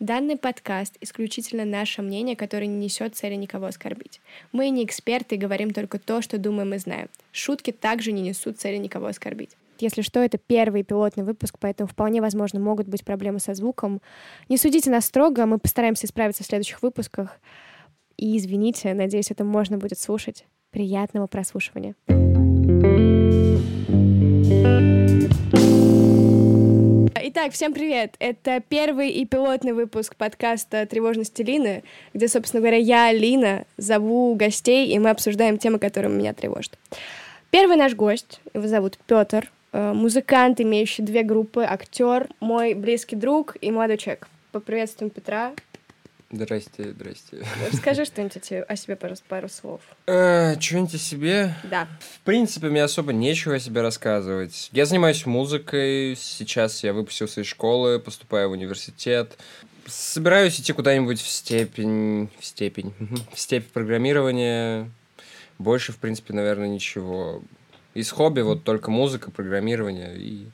[0.00, 4.22] Данный подкаст— исключительно наше мнение, которое не несет цели никого оскорбить.
[4.50, 7.08] Мы не эксперты и говорим только то, что думаем и знаем.
[7.32, 9.50] Шутки также не несут цели никого оскорбить.
[9.78, 14.00] Если что, это первый пилотный выпуск, поэтому вполне возможно могут быть проблемы со звуком.
[14.48, 17.38] Не судите нас строго, мы постараемся исправиться в следующих выпусках.
[18.16, 20.46] И извините, надеюсь, это можно будет слушать.
[20.70, 21.94] Приятного прослушивания.
[27.22, 28.14] Итак, всем привет!
[28.18, 31.82] Это первый и пилотный выпуск подкаста «Тревожности Лины»,
[32.14, 36.78] где, собственно говоря, я, Лина, зову гостей, и мы обсуждаем темы, которые меня тревожат.
[37.50, 43.54] Первый наш гость, его зовут Петр, э, музыкант, имеющий две группы, актер, мой близкий друг
[43.60, 44.26] и молодой человек.
[44.52, 45.52] Поприветствуем Петра.
[46.32, 47.44] Здрасте, здрасте.
[47.72, 49.80] Расскажи что-нибудь о себе пару, пару слов.
[50.06, 51.54] Э, что-нибудь о себе?
[51.64, 51.88] Да.
[51.98, 54.68] В принципе, мне особо нечего о себе рассказывать.
[54.70, 59.36] Я занимаюсь музыкой, сейчас я выпустился из школы, поступаю в университет.
[59.86, 62.28] Собираюсь идти куда-нибудь в степень...
[62.38, 62.94] В степень...
[63.34, 64.88] В степень программирования.
[65.58, 67.42] Больше, в принципе, наверное, ничего.
[67.94, 70.46] Из хобби вот только музыка, программирование и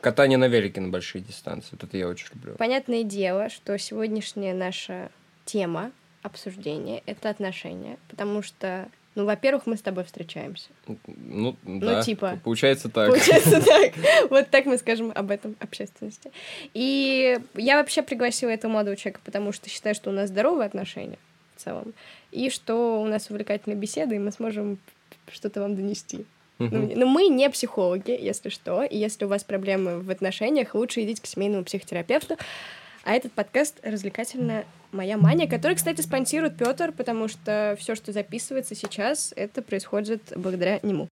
[0.00, 1.68] катание на велике на большие дистанции.
[1.72, 2.54] Вот это я очень люблю.
[2.54, 5.10] Понятное дело, что сегодняшняя наша
[5.48, 5.90] тема
[6.22, 10.68] обсуждения— это отношения, потому что ну, во-первых, мы с тобой встречаемся.
[10.86, 11.96] Ну, да.
[11.96, 12.38] Ну, типа.
[12.44, 13.08] Получается так.
[13.08, 13.92] Получается так.
[14.30, 16.30] Вот так мы скажем об этом общественности.
[16.72, 21.18] И я вообще пригласила этого молодого человека, потому что считаю, что у нас здоровые отношения
[21.56, 21.94] в целом,
[22.30, 24.78] и что у нас увлекательные беседы, и мы сможем
[25.32, 26.24] что-то вам донести.
[26.60, 31.02] Ну, но мы не психологи, если что, и если у вас проблемы в отношениях, лучше
[31.02, 32.36] идите к семейному психотерапевту.
[33.08, 38.74] А этот подкаст развлекательная моя мания, который, кстати, спонсирует Петр, потому что все, что записывается
[38.74, 41.08] сейчас, это происходит благодаря нему.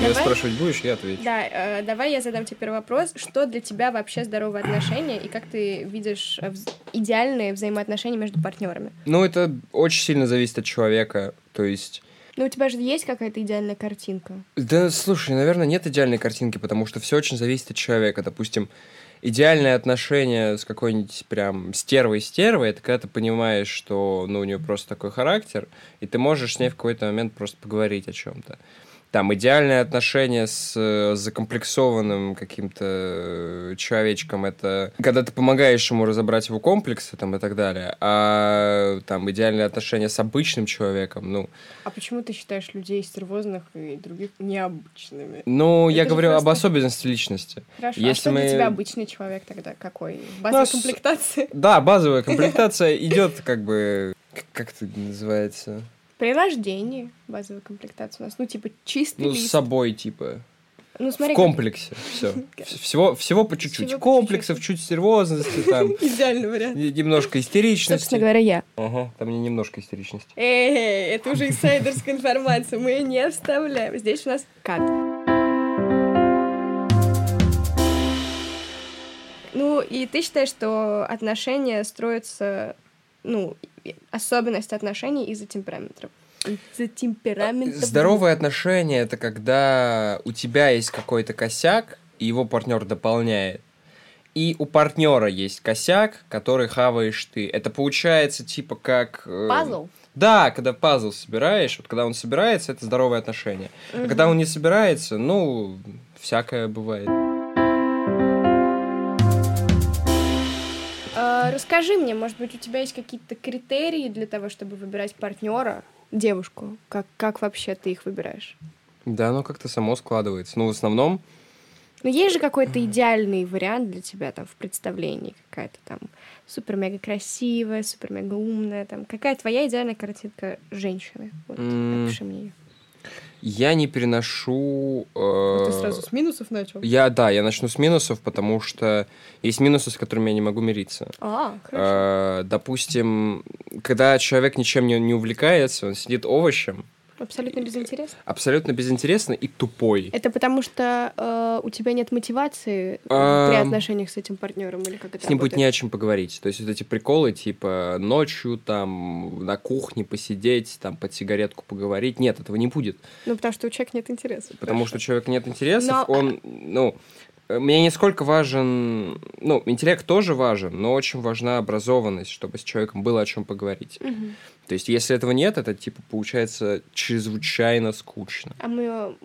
[0.00, 1.22] Я спрашивать будешь, я отвечу.
[1.22, 3.12] Да, э, давай я задам тебе первый вопрос.
[3.14, 8.90] Что для тебя вообще здоровые отношения и как ты видишь вз- идеальные взаимоотношения между партнерами?
[9.04, 11.34] Ну, это очень сильно зависит от человека.
[11.52, 12.02] То есть
[12.36, 14.34] Ну, у тебя же есть какая-то идеальная картинка.
[14.56, 18.22] Да, слушай, наверное, нет идеальной картинки, потому что все очень зависит от человека.
[18.22, 18.68] Допустим,
[19.22, 24.90] идеальное отношение с какой-нибудь прям стервой-стервой, это когда ты понимаешь, что ну, у нее просто
[24.90, 25.66] такой характер,
[26.00, 28.58] и ты можешь с ней в какой-то момент просто поговорить о чем-то.
[29.16, 36.50] Там идеальное отношение с э, закомплексованным каким-то э, человечком, это когда ты помогаешь ему разобрать
[36.50, 37.96] его комплексы там, и так далее.
[38.02, 41.48] А там идеальное отношение с обычным человеком, ну,
[41.84, 45.42] А почему ты считаешь людей стервозных и других необычными?
[45.46, 47.62] ну я же говорю об просто- особенности личности.
[47.80, 49.72] Хорошо, а Если что для мы- тебя обычный человек тогда?
[49.78, 50.20] Какой?
[50.42, 51.48] Базовая Ну, комплектация?
[51.54, 54.12] Да, базовая комплектация идет как бы...
[54.52, 55.80] Как это называется?
[56.18, 59.50] При рождении базовая комплектация у нас, ну, типа, чистый Ну, с лист.
[59.50, 60.40] собой, типа.
[60.98, 61.94] Ну, смотри, в комплексе.
[62.10, 62.32] Все.
[62.64, 63.86] Всего, всего по чуть-чуть.
[63.88, 66.76] Всего по Комплексов, чуть стервозности, там, идеальный вариант.
[66.76, 68.14] немножко Собственно истеричности.
[68.14, 68.62] говоря, я.
[68.76, 70.30] Ага, там не немножко истеричности.
[70.36, 73.98] Эй, это уже инсайдерская информация, мы ее не вставляем.
[73.98, 74.80] Здесь у нас кат.
[79.52, 82.76] Ну, и ты считаешь, что отношения строятся,
[83.26, 83.56] ну,
[84.10, 86.10] особенность отношений из-за темпераментов?
[86.44, 87.84] Из-за темперамента.
[87.84, 93.60] Здоровые отношения это когда у тебя есть какой-то косяк, и его партнер дополняет.
[94.34, 97.48] И у партнера есть косяк, который хаваешь ты.
[97.48, 99.22] Это получается типа как...
[99.26, 99.88] э, Пазл?
[100.14, 103.70] Да, когда пазл собираешь, вот когда он собирается, это здоровые отношения.
[103.92, 105.78] А когда он не собирается, ну,
[106.18, 107.25] всякое бывает.
[111.46, 115.84] А, Расскажи мне, может быть, у тебя есть какие-то критерии для того, чтобы выбирать партнера,
[116.10, 116.76] девушку?
[116.88, 118.56] Как, как вообще ты их выбираешь?
[119.04, 120.58] Да, оно как-то само складывается.
[120.58, 121.20] Ну, в основном,
[122.02, 125.98] Ну, есть же какой-то идеальный вариант для тебя там в представлении, какая-то там
[126.46, 131.30] супер-мега красивая, супер-мега умная, там, какая твоя идеальная картинка женщины?
[131.46, 132.04] Вот, М.
[132.06, 132.52] опиши мне её.
[133.48, 135.06] Я не переношу...
[135.14, 136.82] э, Вот Ты сразу с минусов начал?
[136.82, 139.06] Я, да, я начну с минусов, потому что
[139.40, 141.08] есть минусы, с которыми я не могу мириться.
[141.20, 142.40] А, хорошо.
[142.40, 143.44] Э, допустим,
[143.82, 146.86] когда человек ничем не, не увлекается, он сидит овощем,
[147.18, 148.18] Абсолютно безинтересно.
[148.24, 150.10] абсолютно безинтересно и тупой.
[150.12, 155.14] Это потому что э, у тебя нет мотивации при отношениях с этим партнером или как
[155.14, 156.40] это С ним будет не о чем поговорить.
[156.42, 162.20] То есть вот эти приколы, типа ночью там на кухне посидеть, там под сигаретку поговорить.
[162.20, 162.98] Нет, этого не будет.
[163.24, 164.54] Ну, потому что у человека нет интереса.
[164.58, 166.96] Потому что у человека нет интересов, Но- он, ну,
[167.48, 173.02] мне не сколько важен, ну, интеллект тоже важен, но очень важна образованность, чтобы с человеком
[173.02, 173.98] было о чем поговорить.
[174.00, 174.34] Мгм.
[174.66, 178.52] То есть, если этого нет, это, типа, получается чрезвычайно скучно.
[178.58, 179.16] А мы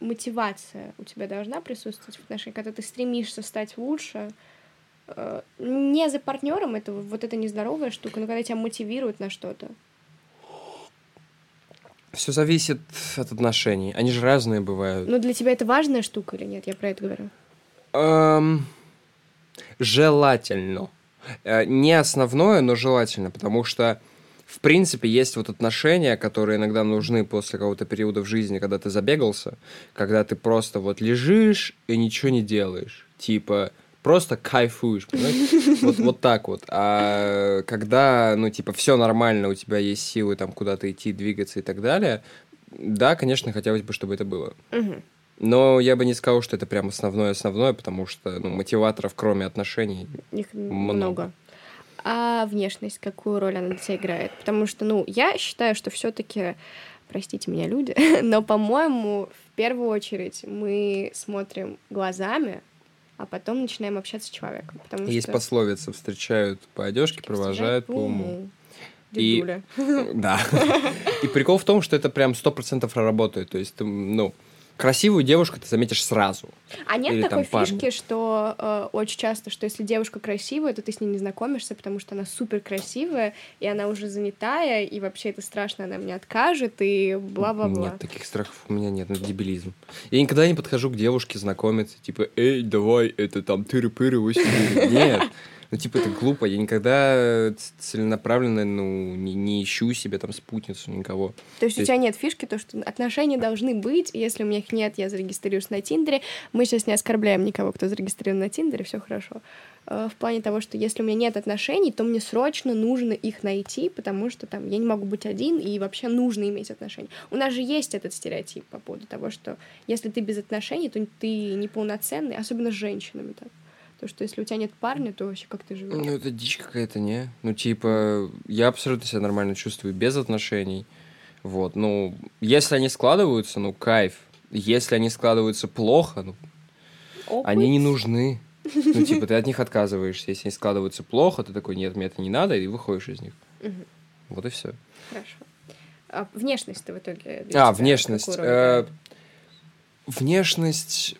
[0.00, 4.30] мотивация у тебя должна присутствовать в отношениях, когда ты стремишься стать лучше,
[5.06, 9.68] э, не за партнером, это вот эта нездоровая штука, но когда тебя мотивируют на что-то.
[12.12, 12.80] Все зависит
[13.16, 13.94] от отношений.
[13.96, 15.08] Они же разные бывают.
[15.08, 16.66] Ну, для тебя это важная штука или нет?
[16.66, 17.30] Я про это говорю.
[17.94, 18.66] Эм,
[19.78, 20.90] желательно.
[21.44, 24.00] Э, Не основное, но желательно, потому что,
[24.52, 28.90] в принципе, есть вот отношения, которые иногда нужны после какого-то периода в жизни, когда ты
[28.90, 29.56] забегался,
[29.94, 33.06] когда ты просто вот лежишь и ничего не делаешь.
[33.16, 33.72] Типа,
[34.02, 35.80] просто кайфуешь, понимаешь?
[35.82, 36.64] Вот, вот так вот.
[36.68, 41.62] А когда, ну, типа, все нормально, у тебя есть силы там куда-то идти, двигаться и
[41.62, 42.22] так далее,
[42.70, 44.52] да, конечно, хотелось бы, чтобы это было.
[45.38, 50.06] Но я бы не сказал, что это прям основное-основное, потому что ну, мотиваторов, кроме отношений,
[50.30, 50.92] Их Много.
[50.92, 51.32] много.
[52.04, 54.32] А внешность, какую роль она для тебя играет?
[54.38, 56.56] Потому что, ну, я считаю, что все-таки,
[57.08, 62.60] простите меня, люди, но, по-моему, в первую очередь мы смотрим глазами,
[63.18, 64.80] а потом начинаем общаться с человеком.
[64.82, 68.48] Потому есть что пословица «встречают по одежке, провожают по уму».
[69.12, 69.44] И-.
[70.14, 70.40] Да.
[71.22, 73.50] И прикол в том, что это прям сто процентов проработает.
[73.50, 74.34] То есть, ну,
[74.76, 76.48] красивую девушку ты заметишь сразу.
[76.86, 77.66] А нет Или такой там парня.
[77.66, 81.74] фишки, что э, очень часто, что если девушка красивая, то ты с ней не знакомишься,
[81.74, 86.14] потому что она супер красивая, и она уже занятая, и вообще это страшно, она мне
[86.14, 87.90] откажет, и бла-бла-бла.
[87.90, 89.72] Нет, таких страхов у меня нет, это дебилизм.
[90.10, 94.18] Я никогда не подхожу к девушке знакомиться, типа, эй, давай, это там тыры-пыры,
[94.90, 95.22] Нет.
[95.72, 96.44] Ну, типа, это глупо.
[96.44, 101.32] Я никогда ц- целенаправленно, ну, не, не ищу себе там спутницу, никого.
[101.60, 104.58] То есть То у тебя нет фишки, то, что отношения должны быть, если у меня
[104.58, 106.20] их нет, я зарегистрируюсь на Тиндере.
[106.52, 109.40] Мы сейчас не оскорбляем никого, кто зарегистрирован на Тиндере, все хорошо.
[109.86, 113.42] Э, В плане того, что если у меня нет отношений, то мне срочно нужно их
[113.42, 117.08] найти, потому что там я не могу быть один, и вообще нужно иметь отношения.
[117.30, 121.06] У нас же есть этот стереотип по поводу того, что если ты без отношений, то
[121.18, 123.48] ты неполноценный, особенно с женщинами так.
[124.02, 125.94] То, что если у тебя нет парня, то вообще как ты живешь?
[125.94, 127.30] Ну, это дичь какая-то, не?
[127.42, 130.86] Ну, типа, я абсолютно себя нормально чувствую без отношений.
[131.44, 134.18] Вот, ну, если они складываются, ну, кайф.
[134.50, 136.34] Если они складываются плохо, ну,
[137.28, 137.48] Опыт.
[137.48, 138.40] они не нужны.
[138.64, 140.32] Ну, типа, ты от них отказываешься.
[140.32, 143.34] Если они складываются плохо, ты такой, нет, мне это не надо, и выходишь из них.
[143.60, 143.84] Мгм.
[144.30, 144.72] Вот и все.
[145.10, 145.36] Хорошо.
[146.08, 147.46] А внешность ты в итоге...
[147.54, 148.34] А, внешность.
[148.36, 148.84] Э?
[150.08, 151.14] Внешность...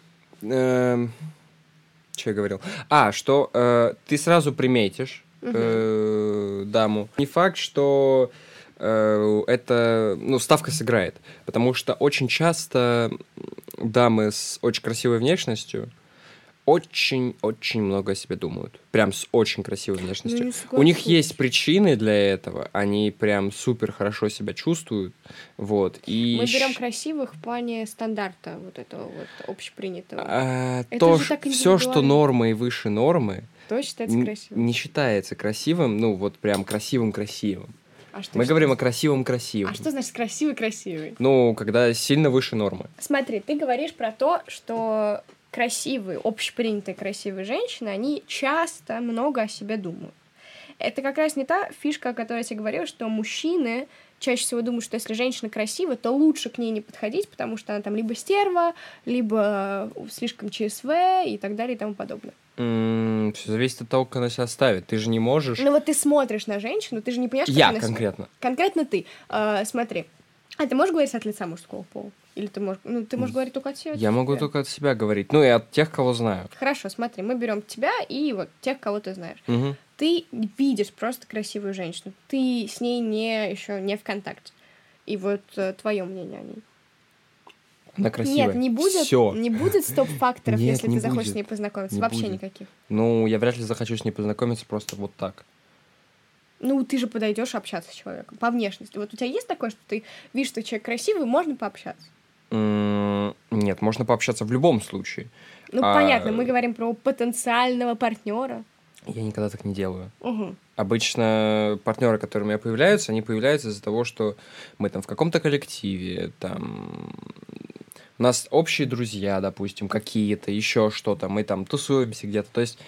[2.17, 2.61] Что я говорил?
[2.88, 7.09] А, что э, ты сразу приметишь э, даму.
[7.19, 8.31] Не факт, что
[8.76, 11.17] э, это, ну, ставка сыграет.
[11.47, 13.11] Потому что очень часто
[13.79, 15.91] дамы с очень красивой внешностью
[16.64, 18.79] очень-очень много о себе думают.
[18.91, 20.47] Прям с очень красивой внешностью.
[20.47, 22.69] не У них есть причины для этого.
[22.73, 25.14] Они прям супер хорошо себя чувствуют.
[25.56, 25.99] Вот.
[26.06, 30.23] И Мы берем красивых в плане стандарта вот этого вот общепринятого.
[30.25, 34.67] а, Это то, же так все, что нормы и выше нормы, То считается красивым.
[34.67, 37.70] не считается красивым, ну вот прям красивым-красивым.
[38.15, 39.73] А что Мы считается- говорим о красивом-красивом.
[39.73, 41.15] А что значит красивый-красивый?
[41.19, 42.87] Ну, когда сильно выше нормы.
[42.99, 49.76] Смотри, ты говоришь про то, что красивые, общепринятые красивые женщины, они часто много о себе
[49.76, 50.14] думают.
[50.78, 53.87] Это как раз не та фишка, о которой я тебе говорила, что мужчины
[54.19, 57.75] чаще всего думают, что если женщина красива, то лучше к ней не подходить, потому что
[57.75, 60.90] она там либо стерва, либо э, слишком ЧСВ
[61.26, 62.32] и так далее и тому подобное.
[62.56, 64.87] все зависит от того, как она себя ставит.
[64.87, 65.58] Ты же не можешь...
[65.58, 68.29] Ну вот ты смотришь на женщину, ты же не понимаешь, как Я она конкретно.
[68.41, 69.06] Конкретно ты.
[69.29, 70.06] Э, смотри.
[70.59, 72.11] А ты можешь говорить от лица мужского пола?
[72.35, 72.81] Или ты можешь...
[72.85, 73.94] Ну, ты можешь говорить только от себя?
[73.94, 75.32] Я могу только от себя говорить.
[75.32, 76.49] Ну, и от тех, кого знаю.
[76.59, 79.43] Хорошо, смотри, мы берем тебя и вот тех, кого ты знаешь.
[79.47, 79.77] Мгм.
[79.97, 80.25] Ты
[80.59, 82.13] видишь просто красивую женщину.
[82.29, 84.53] Ты с ней не еще не в контакте.
[85.06, 85.43] И вот
[85.81, 86.63] твое мнение о ней.
[87.97, 88.47] Она красивая.
[88.47, 89.35] Нет, не будет, Всё.
[89.35, 91.32] не будет стоп-факторов, Нет, если не ты захочешь будет.
[91.32, 91.97] с ней познакомиться.
[91.97, 92.32] Не Вообще будет.
[92.32, 92.67] никаких.
[92.89, 95.44] Ну, я вряд ли захочу с ней познакомиться просто вот так.
[96.62, 98.96] Ну, ты же подойдешь общаться с человеком по внешности.
[98.96, 102.06] Вот у тебя есть такое, что ты видишь, что человек красивый, можно пообщаться.
[102.50, 105.28] Нет, можно пообщаться в любом случае.
[105.72, 108.64] Ну, А- понятно, мы говорим про потенциального партнера.
[109.06, 110.10] Я никогда так не делаю.
[110.20, 110.54] Угу.
[110.76, 114.36] Обычно партнеры, которые у меня появляются, они появляются из-за того, что
[114.78, 117.12] мы там в каком-то коллективе, там
[118.19, 122.48] у нас общие друзья, допустим, какие-то, еще что-то, мы там тусуемся где-то.
[122.52, 122.78] То есть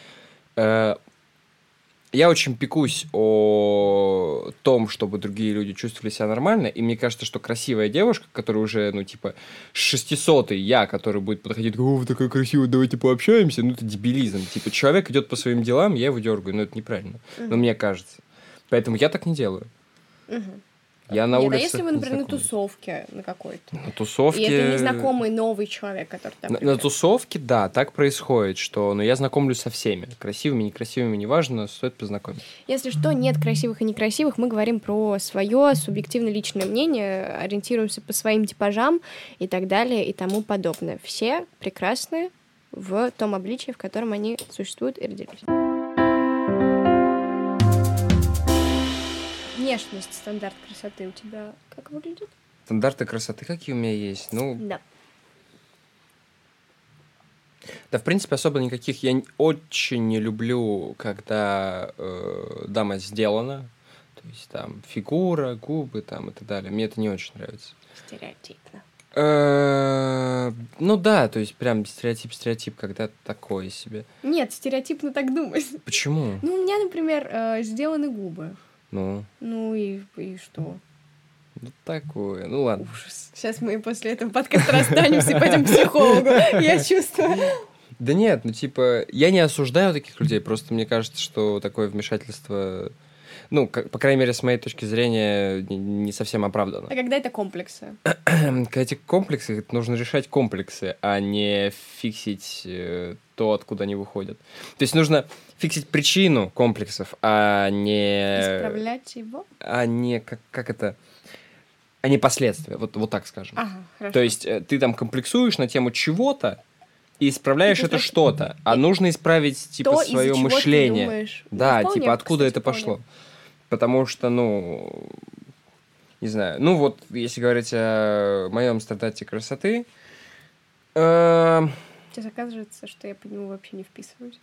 [0.55, 0.95] э,
[2.15, 7.39] я очень пекусь о том, чтобы другие люди чувствовали себя нормально, и мне кажется, что
[7.39, 9.35] красивая девушка, которая уже, ну, типа,
[9.73, 14.47] 600 я, который будет подходить, о, вы такая красивая, давайте пообщаемся, ну, это дебилизм.
[14.47, 17.19] Типа, человек идет по своим делам, я его дергаю, но это неправильно.
[17.39, 18.17] Но мне кажется.
[18.71, 19.67] Поэтому я так не делаю.
[20.29, 20.61] Угу.
[21.11, 21.61] Я на Нет, улице.
[21.61, 24.41] а если вы, например, на тусовке на какой-то, На тусовке...
[24.41, 26.53] и это незнакомый новый человек, который там...
[26.53, 30.09] На, на тусовке, да, так происходит, что ну, я знакомлюсь со всеми.
[30.19, 32.47] Красивыми, некрасивыми, неважно, стоит познакомиться.
[32.67, 38.15] Если что, нет красивых и некрасивых, мы говорим про свое субъективно личное мнение, ориентируемся по
[38.15, 39.01] своим типажам
[39.39, 40.99] и так далее и тому подобное.
[41.03, 42.31] Все прекрасны
[42.73, 45.64] в том обличии, в котором они существуют и родились.
[49.65, 52.29] Внешность, стандарт красоты у тебя как выглядит?
[52.67, 54.31] Стандарты красоты какие у меня есть?
[54.31, 54.79] Ну, Да.
[57.91, 59.03] да, в принципе, особо никаких.
[59.03, 63.67] Я очень не люблю, когда э, дама сделана.
[64.17, 66.71] То есть там фигура, губы там и так далее.
[66.71, 67.73] Мне это не очень нравится.
[68.07, 68.83] Стереотипно.
[69.15, 74.05] Э, Ну да, то есть прям стереотип-стереотип, когда такое себе.
[74.23, 75.65] Нет, стереотипно так думать.
[75.87, 76.39] Почему?
[76.43, 78.55] Ну, у меня, например, э, сделаны губы.
[78.95, 80.79] Ну, Ну и, и что?
[81.61, 82.47] ну такое.
[82.47, 82.87] Ну ладно.
[82.93, 83.31] Ужас.
[83.35, 86.29] Сейчас мы после этого подкаста расстанемся и пойдем к психологу.
[86.29, 87.37] Я чувствую.
[87.99, 92.91] Да нет, ну типа, я не осуждаю таких людей, просто мне кажется, что такое вмешательство,
[93.51, 96.89] ну, как- по крайней мере, с моей точки зрения, не, не совсем оправдано.
[96.91, 97.97] А когда это комплексы?
[98.25, 104.39] Когда эти комплексы, это нужно решать комплексы, а не фиксить э, то, откуда они выходят.
[104.79, 105.27] То есть нужно
[105.59, 108.41] фиксить причину комплексов, а не...
[108.41, 109.47] Исправлять его?
[109.61, 110.97] А не, как, как это...
[112.03, 113.57] А не последствия, вот, вот так скажем.
[113.59, 114.13] Ага, хорошо.
[114.13, 116.63] То есть э, ты там комплексуешь на тему чего-то
[117.19, 121.29] и исправляешь И это что-то, а нужно исправить типа То, свое мышление.
[121.51, 123.03] Ну, Да, вполне, типа откуда кстати, это вполне.
[123.69, 125.09] Потому что, ну,
[126.21, 126.61] не знаю.
[126.61, 129.87] Ну вот, если говорить о моем стандарте красоты,
[130.95, 131.73] эм,
[132.13, 134.39] Сейчас оказывается, что я под него вообще не вписываюсь.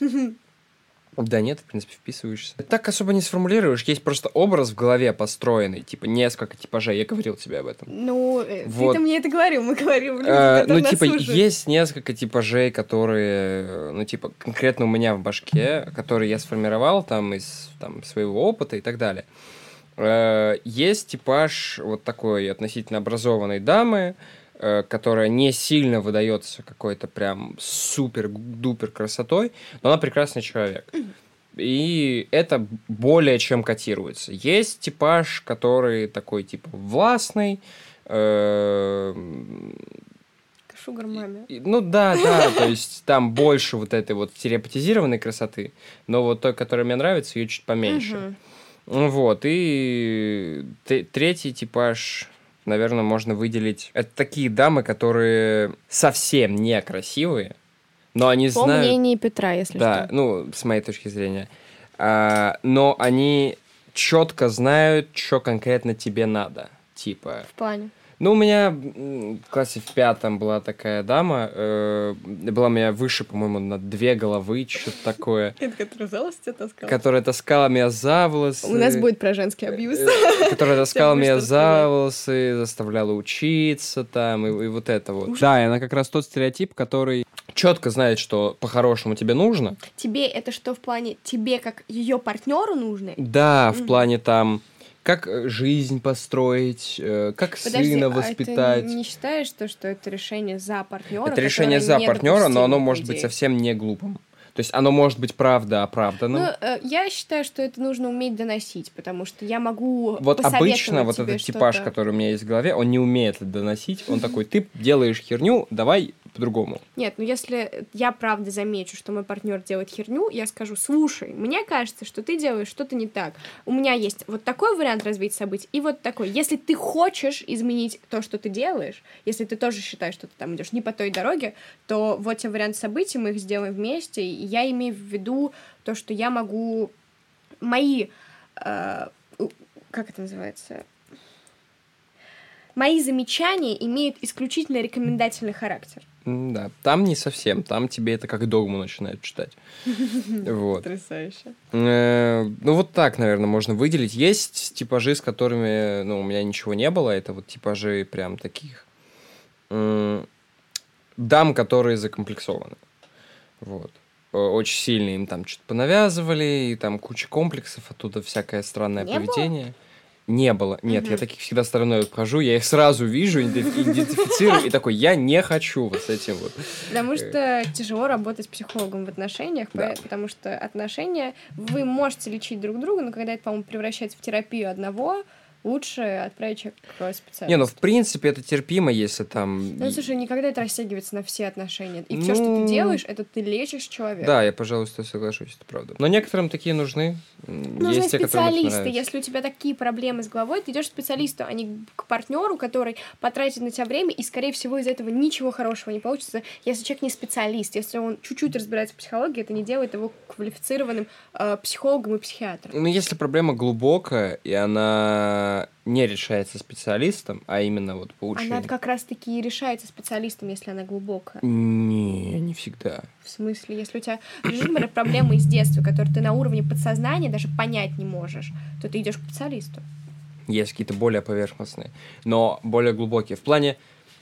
[1.16, 2.54] да нет, в принципе, вписываешься.
[2.68, 7.36] Так особо не сформулируешь, есть просто образ в голове построенный, типа несколько типажей, я говорил
[7.36, 7.88] тебе об этом.
[7.90, 8.92] Ну, э, Вот.
[8.92, 11.28] ты-то мне это говорил, мы говорим, люди, Э, которые ну, типа, слушают.
[11.36, 17.02] есть несколько типажей, которые, э, ну, типа, конкретно у меня в башке, которые я сформировал
[17.02, 19.24] там из там, своего опыта и так далее.
[19.96, 24.14] Э, Есть типаж вот такой относительно образованной дамы, э,
[24.88, 29.52] которая не сильно выдается какой-то прям супер-дупер красотой,
[29.82, 30.92] но она прекрасный человек.
[31.56, 34.32] И это более чем котируется.
[34.32, 37.60] Есть типаж, который такой, типа, властный,
[38.06, 39.14] э,
[40.82, 41.44] Шугар маме.
[41.48, 45.72] Ну да, да, то есть там больше вот этой вот стереопатизированной красоты,
[46.06, 48.34] но вот той, которая мне нравится, ее чуть поменьше.
[48.86, 50.64] Ну Вот, и
[51.12, 52.28] третий типаж,
[52.70, 53.90] наверное, можно выделить.
[53.92, 57.54] Это такие дамы, которые совсем не красивые,
[58.14, 58.86] но они По знают...
[58.86, 60.14] мнению Петра, если Да, что.
[60.14, 61.48] ну, с моей точки зрения.
[61.98, 63.58] А, но они
[63.92, 66.70] четко знают, что конкретно тебе надо.
[66.94, 67.90] Типа, В плане.
[68.20, 73.24] Ну, у меня в классе в пятом была такая дама, э, была у меня выше,
[73.24, 76.88] по-моему, на две головы, что-то такое, Это которая за волосы тебя таскала?
[76.88, 78.66] которая таскала меня за волосы.
[78.68, 79.98] У нас будет про женский абьюз.
[79.98, 85.38] э, Которая таскала меня за волосы, заставляла учиться там, и, и вот это вот.
[85.40, 87.24] Да, и она как раз тот стереотип, который
[87.54, 89.76] четко знает, что по-хорошему тебе нужно.
[89.96, 93.12] Тебе это что в плане тебе как ее партнеру нужно?
[93.16, 94.60] Да, в плане там,
[95.10, 98.86] как э, жизнь построить, э, как Подожди, сына а воспитать.
[98.86, 101.26] ты не считаешь то, что это решение за партнера?
[101.26, 104.20] Это решение за партнера, но оно может быть совсем не глупым.
[104.60, 106.42] То есть оно может быть правда оправданным.
[106.42, 111.02] Ну, э, я считаю, что это нужно уметь доносить, потому что я могу вот обычно
[111.02, 114.04] вот этот типаж, который у меня есть в голове, он не умеет доносить.
[114.06, 116.80] Он такой, ты делаешь херню, давай по-другому.
[116.96, 121.64] Нет, ну если я правда замечу, что мой партнер делает херню, я скажу, слушай, мне
[121.64, 123.34] кажется, что ты делаешь что-то не так.
[123.66, 126.28] У меня есть вот такой вариант развития событий и вот такой.
[126.28, 130.54] Если ты хочешь изменить то, что ты делаешь, если ты тоже считаешь, что ты там
[130.54, 131.54] идешь не по той дороге,
[131.86, 135.52] то вот те варианты событий, мы их сделаем вместе, и я имею в виду
[135.84, 136.90] то, что я могу
[137.60, 138.08] мои,
[138.56, 139.08] э,
[139.90, 140.84] как это называется,
[142.74, 146.02] мои замечания имеют исключительно рекомендательный характер.
[146.26, 149.52] Да, там не совсем, там тебе это как догму начинают читать.
[150.26, 150.82] Вот.
[150.82, 151.54] Потрясающе.
[151.72, 154.14] Э, Ну, вот так, наверное, можно выделить.
[154.14, 157.10] Есть типажи, с которыми, ну, у меня ничего не было.
[157.10, 158.86] Это вот типажи прям таких
[161.16, 162.76] дам, которые закомплексованы.
[163.60, 163.92] Вот.
[164.32, 169.18] Э, Очень сильно им там что-то понавязывали, и там куча комплексов, оттуда всякое странное Не
[169.18, 169.26] было?
[169.26, 169.74] поведение.
[170.26, 170.78] Не было.
[170.82, 171.18] Нет, я Мгм.
[171.18, 175.88] таких всегда стороной обхожу, я их сразу вижу, идент- идентифицирую, и такой, я не хочу
[175.88, 176.52] вот с этим вот.
[176.88, 179.94] Потому что тяжело работать с психологом в отношениях, Да.
[180.00, 184.70] потому что отношения вы можете лечить друг друга, но когда это, по-моему, превращается в терапию
[184.70, 185.24] одного,
[185.64, 187.46] лучше отправить человека к специалисту.
[187.46, 189.76] Не, ну в принципе это терпимо, если там...
[189.76, 192.04] Ну, слушай, никогда это растягивается на все отношения.
[192.08, 194.26] И все, что Ну, ты делаешь, это ты лечишь человека.
[194.26, 195.94] Да, я, пожалуй, с тобой соглашусь, это правда.
[195.98, 197.16] Но некоторым такие нужны.
[197.46, 198.68] Нужны Есть те, специалисты.
[198.70, 198.98] нравится.
[198.98, 202.56] Если у тебя такие проблемы с головой, ты идешь к специалисту, а не к партнеру,
[202.56, 206.84] который потратит на тебя время, и, скорее всего, из этого ничего хорошего не получится, если
[206.84, 207.74] человек не специалист.
[207.76, 212.82] Если он чуть-чуть разбирается в психологии, это не делает его квалифицированным э, психологом и психиатром.
[212.82, 215.49] Ну, если проблема глубокая, и она
[215.84, 220.84] не решается специалистом, а именно вот по Она как раз-таки и решается специалистом, если она
[220.84, 221.42] глубокая.
[221.42, 223.02] Не, не всегда.
[223.22, 227.28] В смысле, если у тебя лежит, например, проблема из детства, которую ты на уровне подсознания
[227.28, 229.80] даже понять не можешь, то ты идешь к специалисту.
[230.46, 231.90] Есть какие-то более поверхностные,
[232.24, 233.36] но более глубокие.
[233.36, 233.76] В плане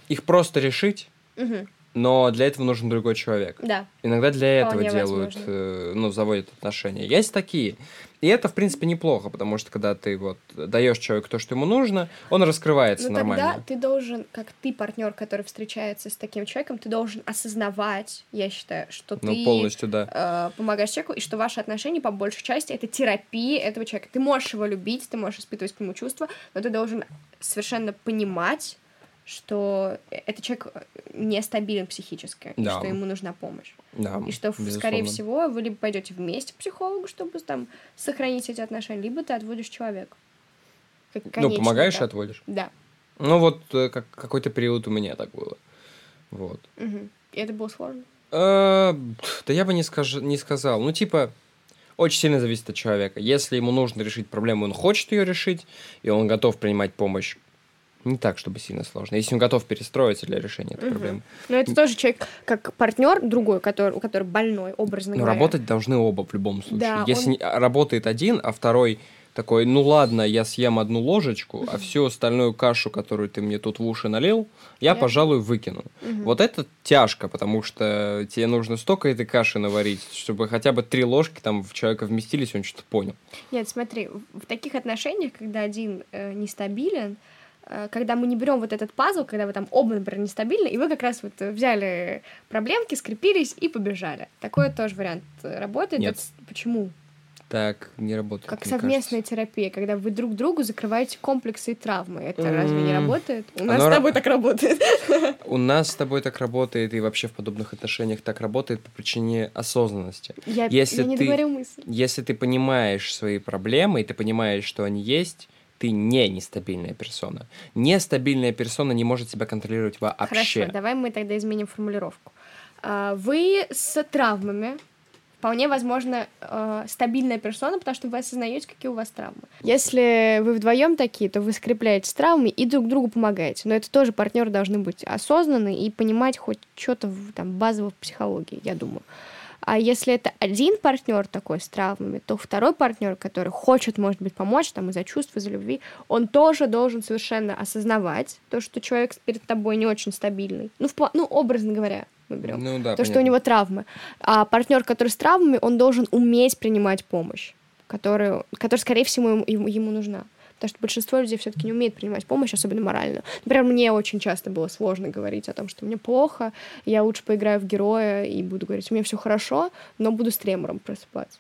[0.09, 1.69] их просто решить, Мгм.
[1.95, 3.57] Но для этого нужен другой человек.
[3.63, 3.87] Да.
[4.03, 7.07] Иногда для этого Вполне делают, э, ну, заводят отношения.
[7.07, 7.77] Есть такие.
[8.21, 11.67] И это, в принципе, неплохо, потому что когда ты вот даешь человеку то, что ему
[11.67, 13.45] нужно, он раскрывается Но нормально.
[13.45, 18.25] Ну, тогда ты должен, как ты партнер, который встречается с таким человеком, ты должен осознавать,
[18.33, 20.51] я считаю, что Ну, ты полностью, да.
[20.53, 24.09] э, помогаешь человеку, и что ваши отношения по большей части это терапия этого человека.
[24.13, 27.05] Ты можешь его любить, ты можешь испытывать к нему чувства, но ты должен
[27.39, 28.79] совершенно понимать,
[29.29, 30.69] что этот человек
[31.13, 32.79] нестабилен психически, и Да.
[32.79, 33.75] что ему нужна помощь.
[33.93, 34.73] да И что, безусловно.
[34.79, 39.35] скорее всего, вы либо пойдете вместе к психологу, чтобы там сохранить эти отношения, либо ты
[39.35, 40.17] отводишь человека.
[41.13, 42.09] Как Ну, помогаешь и этап.
[42.09, 42.43] отводишь.
[42.47, 42.71] Да.
[43.19, 45.59] Ну, вот э, как, какой-то период у меня так было.
[46.31, 46.61] Вот.
[46.77, 47.11] Мгм.
[47.33, 48.03] И это было сложно.
[48.31, 48.95] Э,
[49.47, 50.15] Да я бы не, скаж...
[50.15, 50.81] не сказал.
[50.81, 51.31] Ну, типа,
[51.99, 53.21] очень сильно зависит от человека.
[53.21, 55.67] Если ему нужно решить проблему, он хочет ее решить,
[56.03, 57.37] и он готов принимать помощь,
[58.05, 59.17] не так, чтобы сильно сложно.
[59.17, 60.91] Если он готов перестроиться для решения этой Мгм.
[60.99, 61.23] проблемы.
[61.49, 65.35] Но это тоже человек, как партнер другой, который, у которого больной, образно Но говоря.
[65.35, 66.79] работать должны оба в любом случае.
[66.81, 68.99] Да, Если он- а, работает один, а второй
[69.35, 73.79] такой, ну ладно, я съем одну ложечку, а всю остальную кашу, которую ты мне тут
[73.79, 74.49] в уши налил,
[74.81, 75.85] я, Я- пожалуй, выкину.
[76.03, 76.23] Мгм.
[76.25, 81.05] Вот это тяжко, потому что тебе нужно столько этой каши наварить, чтобы хотя бы три
[81.05, 83.15] ложки там в человека вместились, он что-то понял.
[83.53, 87.17] Нет, смотри, в таких отношениях, когда один э, нестабилен,
[87.91, 90.89] когда мы не берем вот этот пазл, когда вы там оба, например, нестабильны, и вы
[90.89, 94.29] как раз вот э, взяли проблемки, скрепились и побежали.
[94.41, 96.01] Такой тоже вариант э, работает.
[96.01, 96.13] Нет.
[96.15, 96.91] Это с- почему?
[97.49, 98.51] Так не работает.
[98.51, 99.31] Как совместная кажется.
[99.37, 102.21] терапия, когда вы друг другу закрываете комплексы и травмы.
[102.21, 103.47] Это М, разве не работает?
[103.59, 104.83] У нас оно с ра- тобой так работает.
[105.47, 109.51] У нас с тобой так работает, и вообще в подобных отношениях так работает по причине
[109.55, 110.35] осознанности.
[110.45, 111.83] Я, Если я не ты- мысль.
[111.87, 117.47] Если ты понимаешь свои проблемы, и ты понимаешь, что они есть, ты не нестабильная персона.
[117.75, 120.27] Нестабильная персона не может себя контролировать вообще.
[120.27, 122.33] Хорошо, давай мы тогда изменим формулировку.
[122.83, 124.77] А, Вы с травмами
[125.39, 129.43] вполне возможно э, стабильная персона, потому что вы осознаете, какие у вас травмы.
[129.63, 133.69] Если вы вдвоем такие, то вы скрепляете травмы и друг другу помогаете.
[133.69, 138.61] Но это тоже партнеры должны быть осознанны и понимать хоть что-то там базово в психологии,
[138.65, 139.03] я думаю.
[139.71, 144.33] А если это один партнер такой с травмами, то второй партнер, который хочет, может быть,
[144.33, 149.43] помочь там из-за чувств, из-за любви, он тоже должен совершенно осознавать то, что человек перед
[149.43, 150.71] тобой не очень стабильный.
[150.79, 152.65] Ну, в ну образно говоря, мы берем.
[152.65, 153.27] Ну да, то, что у понятно.
[153.27, 153.85] него травмы.
[154.21, 157.53] А партнер, который с травмами, он должен уметь принимать помощь,
[157.89, 160.25] которую, которая, скорее всего, ему- ему нужна.
[160.59, 163.23] Потому что большинство людей все-таки не умеет принимать помощь, особенно морально.
[163.45, 166.53] Например, мне очень часто было сложно говорить о том, что мне плохо,
[166.85, 170.37] я лучше поиграю в героя и буду говорить, у меня все хорошо, но буду с
[170.37, 171.39] тремором просыпаться.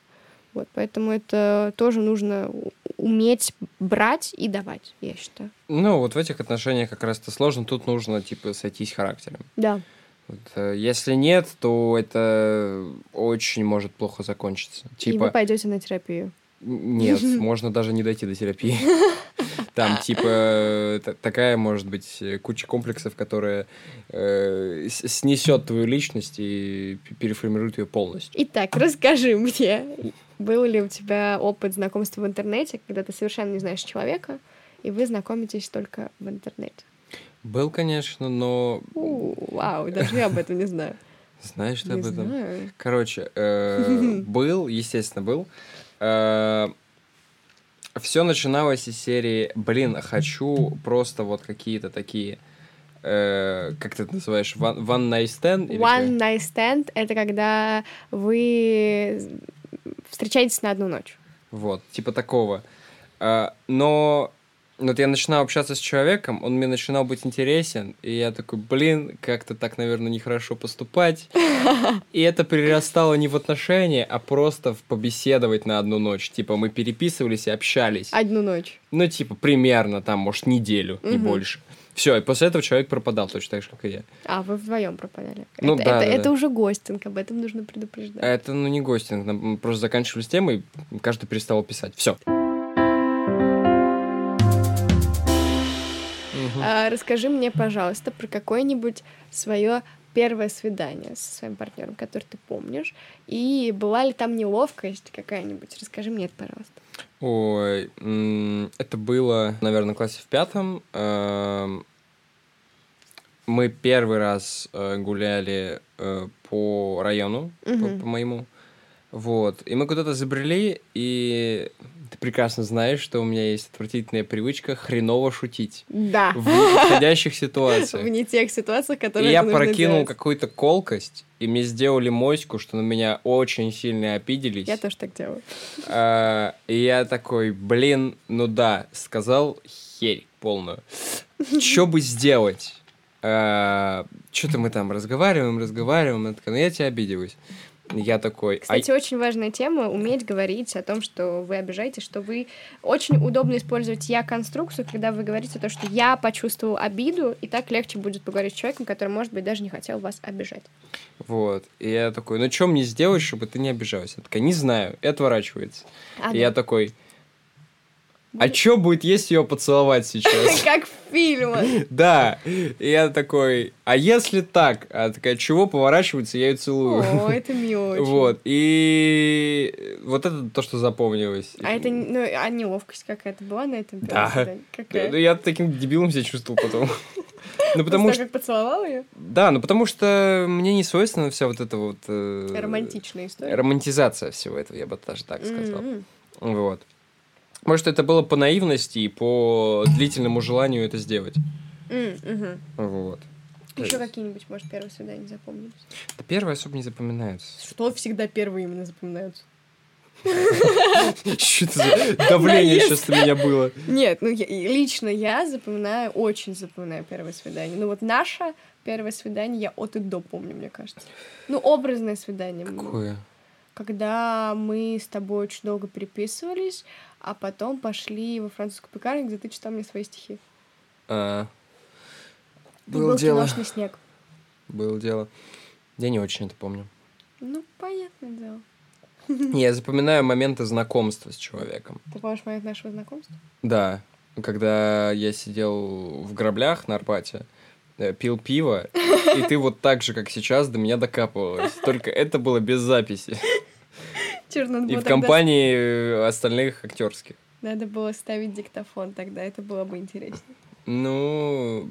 [0.54, 2.50] Вот, поэтому это тоже нужно
[2.96, 5.50] уметь брать и давать, я считаю.
[5.68, 7.64] Ну, вот в этих отношениях как раз-то сложно.
[7.64, 9.40] Тут нужно, типа, сойтись характером.
[9.56, 9.80] Да.
[10.26, 14.86] Вот, э, если нет, то это очень может плохо закончиться.
[15.00, 16.32] И вы Типа, пойдете на терапию.
[16.60, 18.76] Нет, можно даже не дойти до терапии.
[19.74, 23.66] Там, типа, та- такая, может быть, э, куча комплексов, которая
[24.08, 28.32] э, снесет твою личность и переформирует ее полностью.
[28.42, 33.60] Итак, расскажи мне, был ли у тебя опыт знакомства в интернете, когда ты совершенно не
[33.60, 34.40] знаешь человека,
[34.82, 36.84] и вы знакомитесь только в интернете?
[37.44, 40.96] Был, конечно, но У, вау, даже я об этом не знаю.
[41.42, 42.32] знаешь ты об этом?
[42.76, 45.46] Короче, э, был, естественно, был.
[45.98, 46.72] Все
[48.22, 52.38] начиналось из серии, блин, хочу просто вот какие-то такие,
[53.02, 55.66] э, как ты это называешь, one, one night stand?
[55.66, 56.28] или One как?
[56.28, 59.40] night stand— это когда вы
[60.10, 61.18] встречаетесь на одну ночь.
[61.50, 62.62] Вот, типа такого.
[63.20, 64.32] А, но
[64.78, 69.18] вот я начинал общаться с человеком, он мне начинал быть интересен, и я такой, блин,
[69.20, 71.28] как-то так, наверное, нехорошо поступать.
[72.12, 76.30] И это перерастало не в отношения, а просто в побеседовать на одну ночь.
[76.30, 78.10] Типа мы переписывались и общались.
[78.12, 78.80] Одну ночь.
[78.90, 81.26] Ну, типа, примерно, там, может, неделю, не Мгм.
[81.26, 81.60] больше.
[81.94, 84.02] Все, и после этого человек пропадал точно так же, как и я.
[84.24, 85.46] А, вы вдвоем пропадали.
[85.60, 86.30] Ну это, да, это, да, это да.
[86.30, 88.22] уже гостинг, об этом нужно предупреждать.
[88.22, 90.62] Это, ну, не гостинг, нам- просто заканчивали с темой,
[91.02, 91.94] каждый перестал писать.
[91.96, 92.16] Все.
[96.70, 102.94] А, расскажи мне, пожалуйста, про какое-нибудь свое первое свидание со своим партнером, который ты помнишь.
[103.26, 105.78] И была ли там неловкость какая-нибудь?
[105.80, 106.82] Расскажи мне это, пожалуйста.
[107.20, 110.82] Ой, это было, наверное, в классе в пятом.
[110.92, 111.86] Эм,
[113.46, 118.00] Мы первый раз э, гуляли э, по району, по, Мгм.
[118.00, 118.44] по моему.
[119.10, 119.62] Вот.
[119.64, 121.70] И мы куда-то забрели, и
[122.10, 126.32] ты прекрасно знаешь, что у меня есть отвратительная привычка хреново шутить Да.
[126.34, 128.04] в подходящих В ситуациях.
[128.04, 132.58] не тех ситуациях, И которые я это нужно прокинул какую-то колкость, и мне сделали моську,
[132.58, 134.68] что на меня очень сильно обиделись.
[134.68, 135.42] Я тоже так делаю.
[135.86, 140.80] А, И я такой, блин, ну да, сказал херь полную.
[141.60, 142.74] Что бы сделать?
[143.20, 147.36] Что-то мы там разговариваем, разговариваем, она такая, ну я тебя обиделась.
[147.92, 152.20] Я такой, «А Кстати, очень важная тема— уметь говорить о том, что вы обижаете, что
[152.20, 152.46] вы...
[152.82, 157.98] Очень удобно использовать «я-конструкцию», когда вы говорите то, что «я почувствовал обиду», и так легче
[157.98, 160.62] будет поговорить с человеком, который, может быть, даже не хотел вас обижать.
[161.26, 161.64] вот.
[161.78, 164.14] И я такой, ну что мне сделать, чтобы ты не обижалась?
[164.16, 165.84] Она такая, не знаю, и отворачивается.
[166.20, 166.38] А, И да.
[166.38, 166.92] я такой,
[168.38, 170.60] а что будет, если ее поцеловать сейчас?
[170.64, 171.64] Как в фильмах.
[171.88, 172.38] Да.
[172.44, 174.86] И я такой, а если так?
[174.90, 177.02] Она такая, чего поворачивается, я ее целую.
[177.02, 177.96] О, это мило.
[177.96, 181.56] Вот, и вот это то, что запомнилось.
[181.62, 184.48] А это, ну, а неловкость какая-то была на этом Да.
[184.76, 186.88] Ну, я таким дебилом себя чувствовал потом.
[187.74, 188.22] Ну, потому что...
[188.22, 189.04] как поцеловал ее?
[189.14, 191.98] Да, ну потому что мне не свойственна вся вот эта вот...
[192.06, 193.54] э, Романтичная история.
[193.54, 195.82] Романтизация всего этого, я бы даже так сказал.
[196.40, 196.82] Вот.
[197.64, 201.34] Может, это было по наивности и по длительному желанию это сделать.
[201.90, 202.60] М, мгм.
[202.76, 203.20] Вот.
[203.76, 205.72] Еще какие-нибудь, может, первые свидания запомнились?
[206.16, 207.46] Да первые особо не запоминаются.
[207.64, 209.44] Что всегда первые именно запоминаются?
[210.22, 213.70] Что это за давление сейчас на меня было?
[213.86, 217.76] Нет, ну лично я запоминаю, очень запоминаю первое свидание.
[217.76, 221.02] Ну вот наше первое свидание я от и до помню, мне кажется.
[221.46, 222.66] Ну, образное свидание.
[222.66, 223.16] Какое?
[223.78, 226.84] Когда мы с тобой очень долго переписывались,
[227.20, 230.38] а потом пошли во французскую пекарню, где ты читал мне свои стихи.
[231.06, 231.46] А,
[232.88, 233.38] И Было был дело.
[233.38, 233.96] киношный снег.
[234.66, 235.28] Было дело.
[235.96, 236.88] Я не очень это помню.
[237.38, 238.60] Ну, понятное дело.
[239.28, 242.00] Я запоминаю моменты знакомства с человеком.
[242.12, 243.36] Ты помнишь момент нашего знакомства?
[243.62, 244.00] Да,
[244.42, 247.46] когда я сидел в граблях на Арбате,
[247.98, 248.88] э, пил пиво,
[249.36, 251.74] и ты вот так же, как сейчас, до меня докапывалась.
[251.84, 253.38] Только это было без записи.
[254.54, 257.36] И в компании э, остальных актерских.
[257.62, 260.56] Надо было ставить диктофон тогда, это было бы интереснее.
[260.86, 261.90] Ну,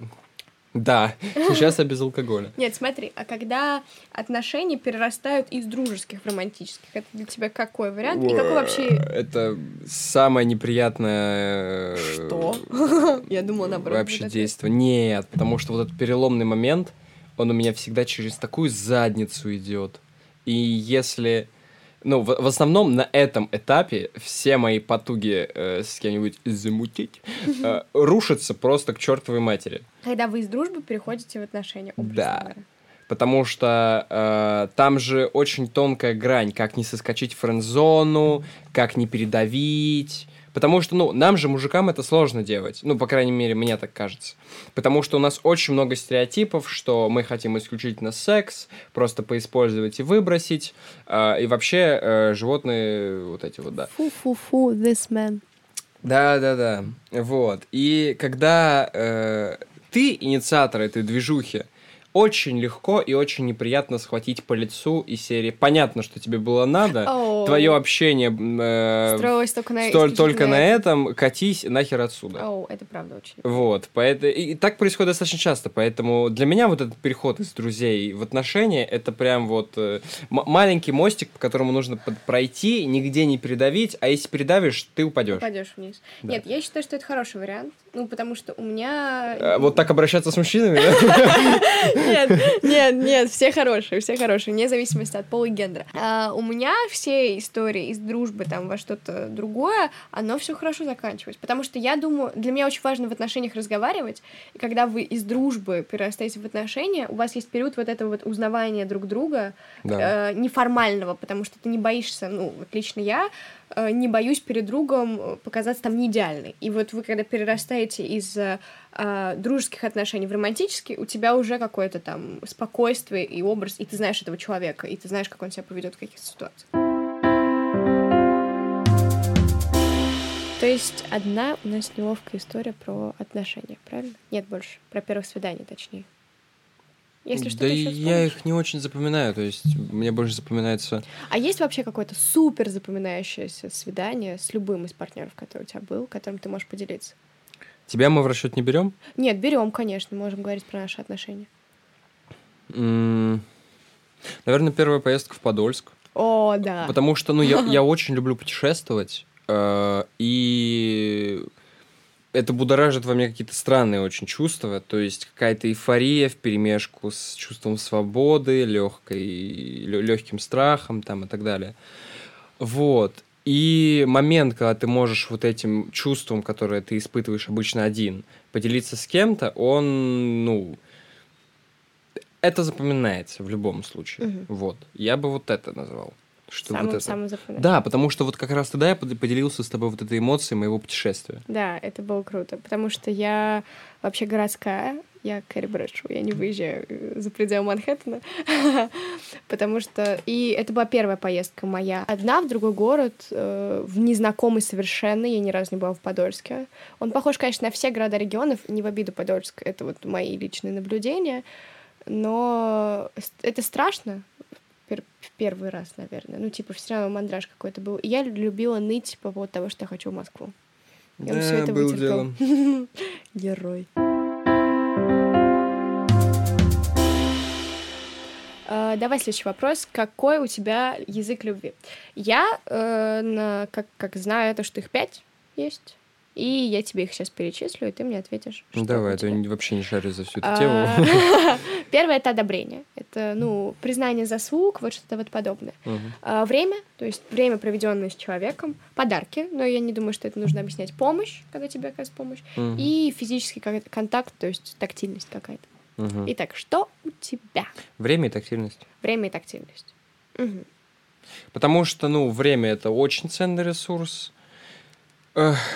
[0.74, 2.52] да, сейчас я без алкоголя.
[2.58, 8.24] Нет, смотри, а когда отношения перерастают из дружеских в романтических, это для тебя какой вариант?
[8.24, 8.88] И какой вообще...
[8.88, 11.96] Это самое неприятное...
[11.96, 12.56] э, Что?
[13.30, 14.00] Я думала, наоборот.
[14.00, 14.72] Вообще действие.
[14.72, 16.94] Нет, потому что вот этот переломный момент,
[17.38, 20.00] он у меня всегда через такую задницу идет.
[20.46, 21.50] И если...
[22.04, 27.22] Ну, в, в основном на этом этапе все мои потуги э, с кем-нибудь замутить
[27.64, 29.82] э, рушатся просто к чертовой матери.
[30.04, 31.94] Когда вы из дружбы переходите в отношения.
[31.98, 32.40] Да.
[32.40, 32.56] говоря.
[33.08, 39.08] Потому что э, там же очень тонкая грань, как не соскочить в френд-зону, как не
[39.08, 40.28] передавить.
[40.58, 42.80] Потому что, ну, нам же, мужикам, это сложно делать.
[42.82, 44.34] Ну, по крайней мере, мне так кажется.
[44.74, 50.04] Потому что у нас очень много стереотипов, что мы хотим исключительно секс, просто поиспользовать и
[50.04, 50.74] выбросить.
[51.06, 53.86] э, и вообще, э, животные вот эти вот, да.
[53.98, 55.42] Фу-фу-фу, this man.
[56.02, 56.86] Да, да, да.
[57.12, 57.62] Вот.
[57.72, 59.58] И когда э,
[59.92, 61.66] ты инициатор этой движухи,
[62.14, 65.52] очень легко и очень неприятно схватить по лицу и серии.
[65.52, 67.06] Понятно, что тебе было надо.
[67.08, 67.46] Оу.
[67.46, 69.90] Твое общение э, Строилось только на...
[69.90, 72.46] столь- только на этом, катись нахер отсюда.
[72.48, 73.36] Оу, это правда очень.
[73.44, 78.14] Вот, поэтому, и, так происходит достаточно часто, поэтому для меня вот этот переход из друзей
[78.14, 83.38] в отношения, это прям вот э, маленький мостик, по которому нужно под- пройти, нигде не
[83.38, 85.40] передавить, а если передавишь, ты упадешь.
[85.40, 86.02] Пойдешь вниз.
[86.24, 86.34] Да.
[86.34, 87.74] Нет, я считаю, что это хороший вариант.
[87.94, 89.36] Ну, потому что у меня...
[89.40, 90.78] Э, Вот так обращаться с мужчинами?
[91.98, 92.30] Нет,
[92.64, 95.86] нет, нет, все хорошие, все хорошие, вне зависимости от пола и гендера.
[95.94, 101.38] А, у меня все истории из дружбы там во что-то другое, оно все хорошо заканчивалось.
[101.38, 104.22] Потому что я думаю, для меня очень важно в отношениях разговаривать,
[104.54, 108.22] и когда вы из дружбы перерастаете в отношения, у вас есть период вот этого вот
[108.26, 110.32] узнавания друг друга, Да.
[110.32, 113.30] э, неформального, потому что ты не боишься, ну, вот лично я
[113.76, 116.56] не боюсь перед другом э, показаться там не идеальной.
[116.62, 118.60] И вот вы, когда перерастаете из э,
[118.94, 123.98] э, дружеских отношений в романтические, у тебя уже какое-то там спокойствие и образ, и ты
[123.98, 126.68] знаешь этого человека, и ты знаешь, как он себя поведет в каких-то ситуациях.
[130.60, 134.16] То есть одна у нас неловкая история про отношения, правильно?
[134.32, 134.80] Нет больше.
[134.90, 136.04] Про первое свидание, точнее.
[137.28, 141.04] Если что-то да и ещё я их не очень запоминаю, то есть мне больше запоминается...
[141.30, 146.08] А есть вообще какое-то супер запоминающееся свидание с любым из партнеров, который у тебя был,
[146.08, 147.16] которым ты можешь поделиться?
[147.86, 148.94] Тебя мы в расчет не берем?
[149.18, 151.48] Нет, берем, конечно, можем говорить про наши отношения.
[152.74, 153.42] М,
[154.46, 155.92] Наверное, первая поездка в Подольск.
[156.14, 156.86] О, да.
[156.88, 161.44] Потому что, ну, я, я очень люблю путешествовать, э, и
[162.38, 167.34] это будоражит во мне какие-то странные очень чувства, то есть какая-то эйфория в перемешку с
[167.34, 171.74] чувством свободы, легкой, легким страхом там и так далее.
[172.60, 173.24] Вот.
[173.44, 179.08] И момент, когда ты можешь вот этим чувством, которое ты испытываешь обычно один, поделиться с
[179.08, 180.78] кем-то, он, ну,
[182.42, 184.28] это запоминается в любом случае.
[184.28, 184.46] Мгм.
[184.48, 184.78] Вот.
[184.94, 186.14] Я бы вот это назвал.
[186.50, 187.04] Что самым, вот это.
[187.04, 187.30] самым.
[187.50, 190.58] Да, потому что вот как раз тогда я под- поделился с тобой вот этой эмоцией
[190.58, 191.42] моего путешествия.
[191.48, 193.64] Да, это было круто, потому что я
[194.02, 198.22] вообще городская, я Кэрри Брэдшоу, я не выезжаю э, за пределы Манхэттена,
[199.50, 200.22] потому что...
[200.26, 202.06] И это была первая поездка моя.
[202.08, 206.68] Одна в другой город, э, в незнакомый совершенно, я ни разу не была в Подольске.
[207.00, 210.74] Он похож, конечно, на все города регионов, не в обиду Подольск, это вот мои личные
[210.74, 211.44] наблюдения,
[212.06, 214.22] но это страшно,
[214.90, 216.40] пер- в первый раз, наверное.
[216.40, 217.98] Ну, типа, все равно мандраж какой-то был.
[217.98, 220.52] И я любила ныть по поводу того, что я хочу в Москву.
[221.20, 222.88] И он всё это было вытерпел.
[223.34, 223.88] Герой.
[228.70, 229.88] А, Давай следующий вопрос.
[229.92, 231.74] Какой у тебя язык любви?
[232.16, 235.24] Я, э, на- как, как знаю, то, что их пять
[235.56, 235.96] есть,
[236.38, 238.64] и я тебе их сейчас перечислю, и ты мне ответишь.
[238.72, 239.38] что Давай, у а то тебя.
[239.40, 241.60] я вообще не шарю за всю эту А, тему.
[241.92, 242.84] Первое— это одобрение.
[242.96, 245.74] Это, ну, признание заслуг, вот что-то вот подобное.
[246.22, 250.40] А, Время, то есть время, проведенное с человеком, подарки, но я не думаю, что это
[250.40, 252.40] нужно объяснять, помощь, когда тебе оказывает помощь,
[252.78, 255.68] и физический контакт, то есть тактильность какая-то.
[256.28, 257.66] Итак, что у тебя?
[257.98, 258.80] Время и тактильность.
[259.02, 259.94] Время и тактильность.
[261.52, 264.32] Потому что, ну, время это очень ценный ресурс.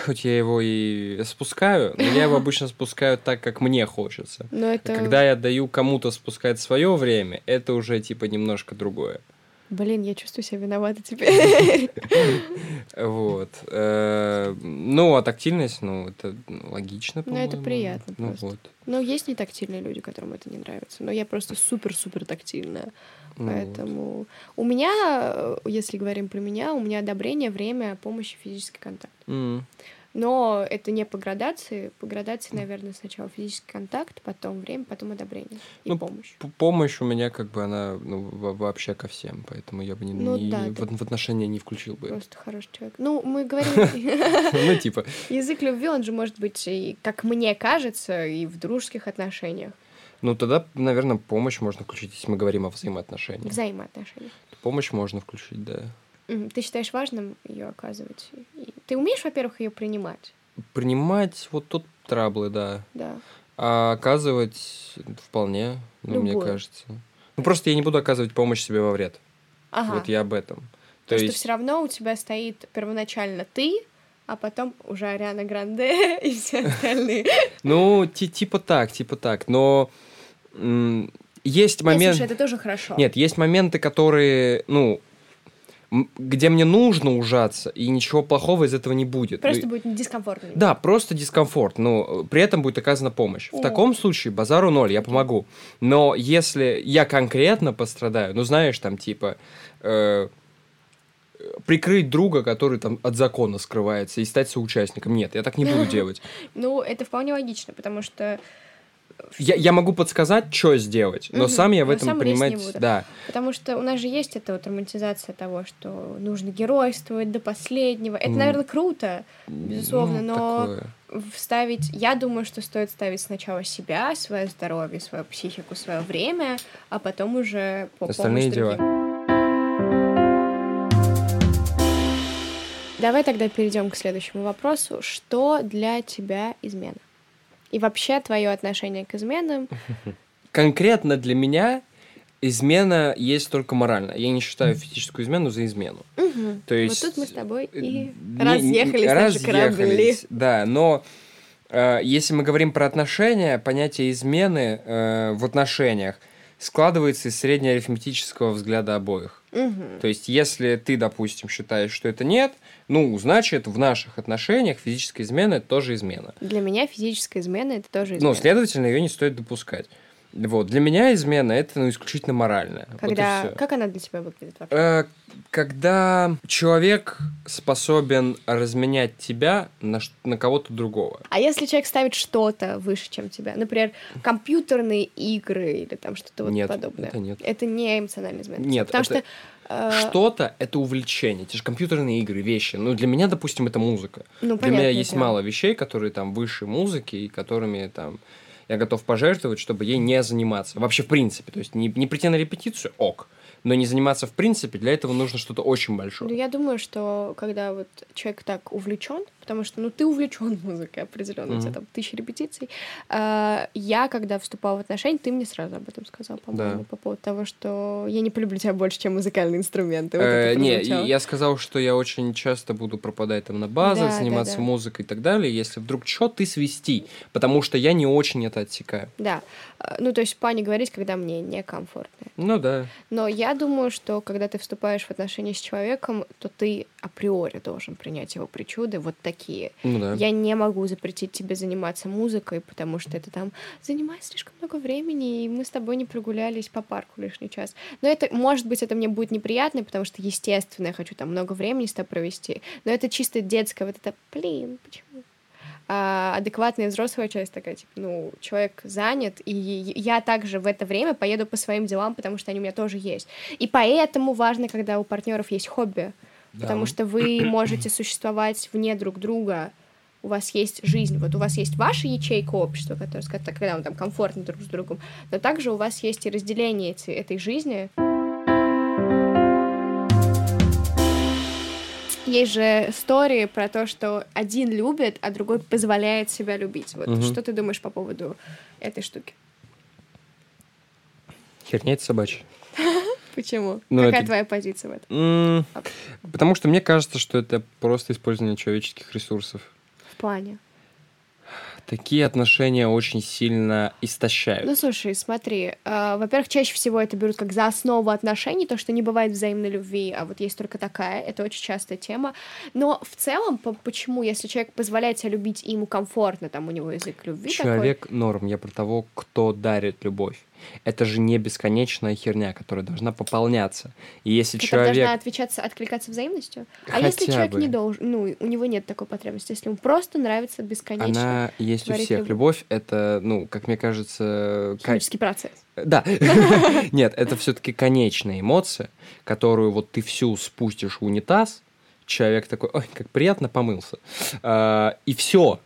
[0.05, 4.47] Хоть я его и спускаю, но я его обычно спускаю так, как мне хочется.
[4.49, 4.95] Но это...
[4.95, 9.21] Когда я даю кому-то спускать свое время, это уже типа немножко другое.
[9.71, 11.89] Блин, я чувствую себя виновата теперь.
[12.97, 13.49] Вот.
[13.67, 18.59] Э, Ну, а тактильность, ну, это логично, Ну, это приятно Ну, вот.
[18.85, 21.03] Но есть не тактильные люди, которым это не нравится.
[21.03, 22.91] Но я просто супер-супер тактильная.
[23.37, 23.47] Ну.
[23.47, 24.25] Поэтому
[24.57, 24.91] у меня,
[25.33, 29.13] э, если говорим про меня, у меня одобрение, время, помощь и физический контакт.
[30.13, 31.91] Но это не по градации.
[31.99, 36.33] По градации, наверное, сначала физический контакт, потом время, потом одобрение и Ну, помощь.
[36.57, 40.13] Помощь у меня как бы она ну, во- вообще ко всем, поэтому я бы не,
[40.13, 42.09] Ну не- да, в, ты- в отношения не включил бы.
[42.09, 42.95] Просто хороший человек.
[42.97, 43.71] Ну, мы говорим,
[44.53, 49.07] Ну, типа, язык любви, он же может быть, и, как мне кажется, и в дружеских
[49.07, 49.71] отношениях,
[50.21, 53.51] ну тогда, наверное, помощь можно включить, если мы говорим о взаимоотношениях.
[53.51, 54.31] взаимоотношениях.
[54.61, 55.83] Помощь можно включить, да.
[56.27, 58.29] Ты считаешь важным ее оказывать?
[58.55, 60.33] И Ты умеешь, во-первых, ее принимать?
[60.73, 62.81] Принимать вот тут траблы, да.
[62.93, 63.17] Да.
[63.57, 66.83] А оказывать вполне, ну, мне кажется.
[67.37, 69.19] Ну, просто я не буду оказывать помощь себе во вред.
[69.71, 69.95] Ага.
[69.95, 70.57] Вот я об этом.
[71.05, 73.83] То То что есть, все равно у тебя стоит первоначально ты,
[74.27, 77.25] а потом уже Ариана Гранде и все остальные.
[77.63, 79.47] ну, ти- типа так, типа так.
[79.47, 79.89] Но
[80.53, 82.15] есть Нет, момент...
[82.15, 82.95] слушай, это тоже хорошо.
[82.97, 85.01] Нет, есть моменты, которые, ну,
[86.17, 89.41] где мне нужно ужаться, и ничего плохого из этого не будет.
[89.41, 90.49] Просто Ну, будет дискомфортно.
[90.55, 93.49] Да, просто дискомфорт, но при этом будет оказана помощь.
[93.51, 93.57] О.
[93.57, 95.45] В таком случае базару ноль, я помогу.
[95.81, 99.35] Но если я конкретно пострадаю, ну знаешь, там типа
[99.81, 100.29] э,
[101.65, 105.85] прикрыть друга, который там от закона скрывается, и стать соучастником, нет, я так не буду
[105.91, 106.21] делать.
[106.55, 108.39] Ну, это вполне логично, потому что
[109.37, 112.55] Я, я могу подсказать, что сделать, но Мгм, сам я в но этом лезть не
[112.55, 112.79] буду.
[112.79, 113.05] да.
[113.27, 118.15] Потому что у нас же есть эта вот романтизация того, что нужно геройствовать до последнего.
[118.15, 120.59] Это, Ну, наверное, круто, безусловно, Ну, но
[121.07, 121.23] такое.
[121.33, 121.89] вставить...
[121.93, 126.57] Я думаю, что стоит ставить сначала себя, свое здоровье, свою психику, свое время,
[126.89, 128.75] а потом уже по Остальные дела.
[128.75, 129.01] другим.
[132.99, 135.01] Давай тогда перейдем к следующему вопросу.
[135.01, 136.93] Что для тебя измена?
[137.71, 139.67] И вообще твое отношение к изменам?
[140.51, 141.81] Конкретно для меня
[142.41, 144.13] измена есть только морально.
[144.15, 146.05] Я не считаю физическую измену за измену.
[146.17, 146.63] Мгм.
[146.65, 147.01] То есть...
[147.01, 149.83] вот тут мы с тобой э, и не- разъехались наши корабли.
[149.83, 151.03] разъехались, Да, но
[151.69, 156.19] э, если мы говорим про отношения, понятие измены э, в отношениях
[156.57, 159.40] складывается из среднеарифметического взгляда обоих.
[159.51, 162.53] То есть, если ты, допустим, считаешь, что это нет,
[162.87, 166.33] ну, значит, в наших отношениях физическая измена это тоже измена.
[166.39, 168.29] Для меня физическая измена это тоже измена.
[168.29, 169.87] Ну, следовательно, ее не стоит допускать.
[170.33, 170.67] Вот.
[170.67, 172.87] Для меня измена это ну, исключительно моральная.
[172.93, 173.43] Вот Когда...
[173.47, 173.55] всё.
[173.55, 174.75] Как она для тебя выглядит вообще?
[174.75, 175.03] Э,
[175.49, 181.19] Когда человек способен разменять тебя на, на кого-то другого.
[181.29, 183.53] А если человек ставит что-то выше, чем тебя?
[183.55, 183.91] Например,
[184.21, 187.09] компьютерные игры или там что-то вот Нет, подобное.
[187.09, 187.39] это нет.
[187.41, 188.61] Это не эмоциональный измена.
[188.63, 189.23] Нет, Потому это- что...
[189.69, 191.45] э, Что-то это увлечение.
[191.45, 192.77] Те же компьютерные игры, вещи.
[192.77, 194.23] Ну, для меня, допустим, это музыка.
[194.41, 195.19] Ну, для меня понятное есть дело.
[195.21, 198.19] мало вещей, которые там выше музыки, и которыми там
[198.71, 200.79] я готов пожертвовать, чтобы ей не заниматься.
[200.79, 201.51] Вообще, в принципе.
[201.51, 203.27] То есть не, не прийти на репетицию, ок.
[203.63, 206.35] Но не заниматься в принципе, для этого нужно что-то очень Ну, большое.
[206.35, 211.57] я думаю, что когда вот человек так увлечен, потому что, ну, ты увлечен музыкой определенно,
[211.57, 212.69] у тебя там тысячи репетиций.
[213.09, 216.85] А, я, когда вступала в отношения, ты мне сразу об этом сказал, по-моему, Да.
[216.89, 220.17] по поводу того, что я не полюблю тебя больше, чем музыкальные инструменты.
[220.17, 224.11] Вот Э, не, я сказал, что я очень часто буду пропадать там на базах, Да,
[224.11, 224.61] да, заниматься да.
[224.63, 225.53] музыкой и так далее.
[225.55, 229.09] Если вдруг что, ты свести, потому что я не очень это отсекаю.
[229.17, 229.41] Да.
[229.79, 232.27] А, Ну, то есть в плане говорить, когда мне некомфортно.
[232.37, 232.85] Ну да.
[233.09, 237.95] Но я думаю, что когда ты вступаешь в отношения с человеком, то ты априори должен
[237.95, 239.71] принять его причуды вот такие.
[239.83, 240.13] Ну да.
[240.13, 245.43] Я не могу запретить тебе заниматься музыкой, потому что это там занимает слишком много времени,
[245.43, 247.75] и мы с тобой не прогулялись по парку лишний час.
[248.01, 251.53] Но это, может быть, это мне будет неприятно, потому что, естественно, я хочу там много
[251.53, 252.61] времени с тобой провести.
[252.85, 255.23] Но это чисто детское, вот это, блин, почему?
[255.93, 261.13] А адекватная взрослая часть такая, типа, ну, человек занят, и я также в это время
[261.13, 263.27] поеду по своим делам, потому что они у меня тоже есть.
[263.59, 266.13] И поэтому важно, когда у партнеров есть хобби,
[266.53, 266.61] Да.
[266.61, 269.71] потому что вы можете существовать вне друг друга,
[270.23, 273.93] у вас есть жизнь, вот у вас есть ваша ячейка общества, которая, когда вам там
[273.93, 277.89] комфортно друг с другом, но также у вас есть и разделение этой жизни.
[282.31, 286.93] Есть же истории про то, что один любит, а другой позволяет себя любить.
[286.95, 287.21] Вот Мгм.
[287.23, 288.37] что ты думаешь по поводу
[288.79, 289.33] этой штуки?
[291.65, 292.41] Херня это собачья.
[293.35, 293.81] Почему?
[293.89, 295.07] Ну, Какая это- твоя позиция в этом?
[295.17, 295.65] М,
[296.31, 299.61] Потому что мне кажется, что это просто использование человеческих ресурсов.
[300.11, 300.57] В плане?
[301.91, 304.65] Такие отношения очень сильно истощают.
[304.65, 308.93] Ну, слушай, смотри, э, во-первых, чаще всего это берут как за основу отношений, то, что
[308.93, 312.33] не бывает взаимной любви, а вот есть только такая, это очень частая тема.
[312.73, 316.71] Но в целом, по- почему, если человек позволяет себя любить, и ему комфортно, там у
[316.71, 320.37] него язык любви Человек норм, я про того, кто дарит любовь.
[320.83, 323.93] Это же не бесконечная херня, которая должна пополняться.
[324.23, 324.95] И если которая человек...
[325.05, 326.65] должна отвечаться, откликаться взаимностью.
[326.87, 327.61] А Хотя если человек бы.
[327.61, 331.89] не должен, ну, у него нет такой потребности, если ему просто нравится бесконечно Она есть
[331.89, 332.27] у всех.
[332.27, 332.29] любовь.
[332.29, 335.51] Любовь это, ну, как мне кажется, ка- химический процесс.
[335.75, 336.03] Да.
[336.91, 338.89] Нет, это все-таки конечная эмоция,
[339.23, 341.61] которую вот ты всю спустишь в унитаз,
[342.05, 343.97] человек такой, ой, как приятно помылся.
[344.43, 345.59] А, И все.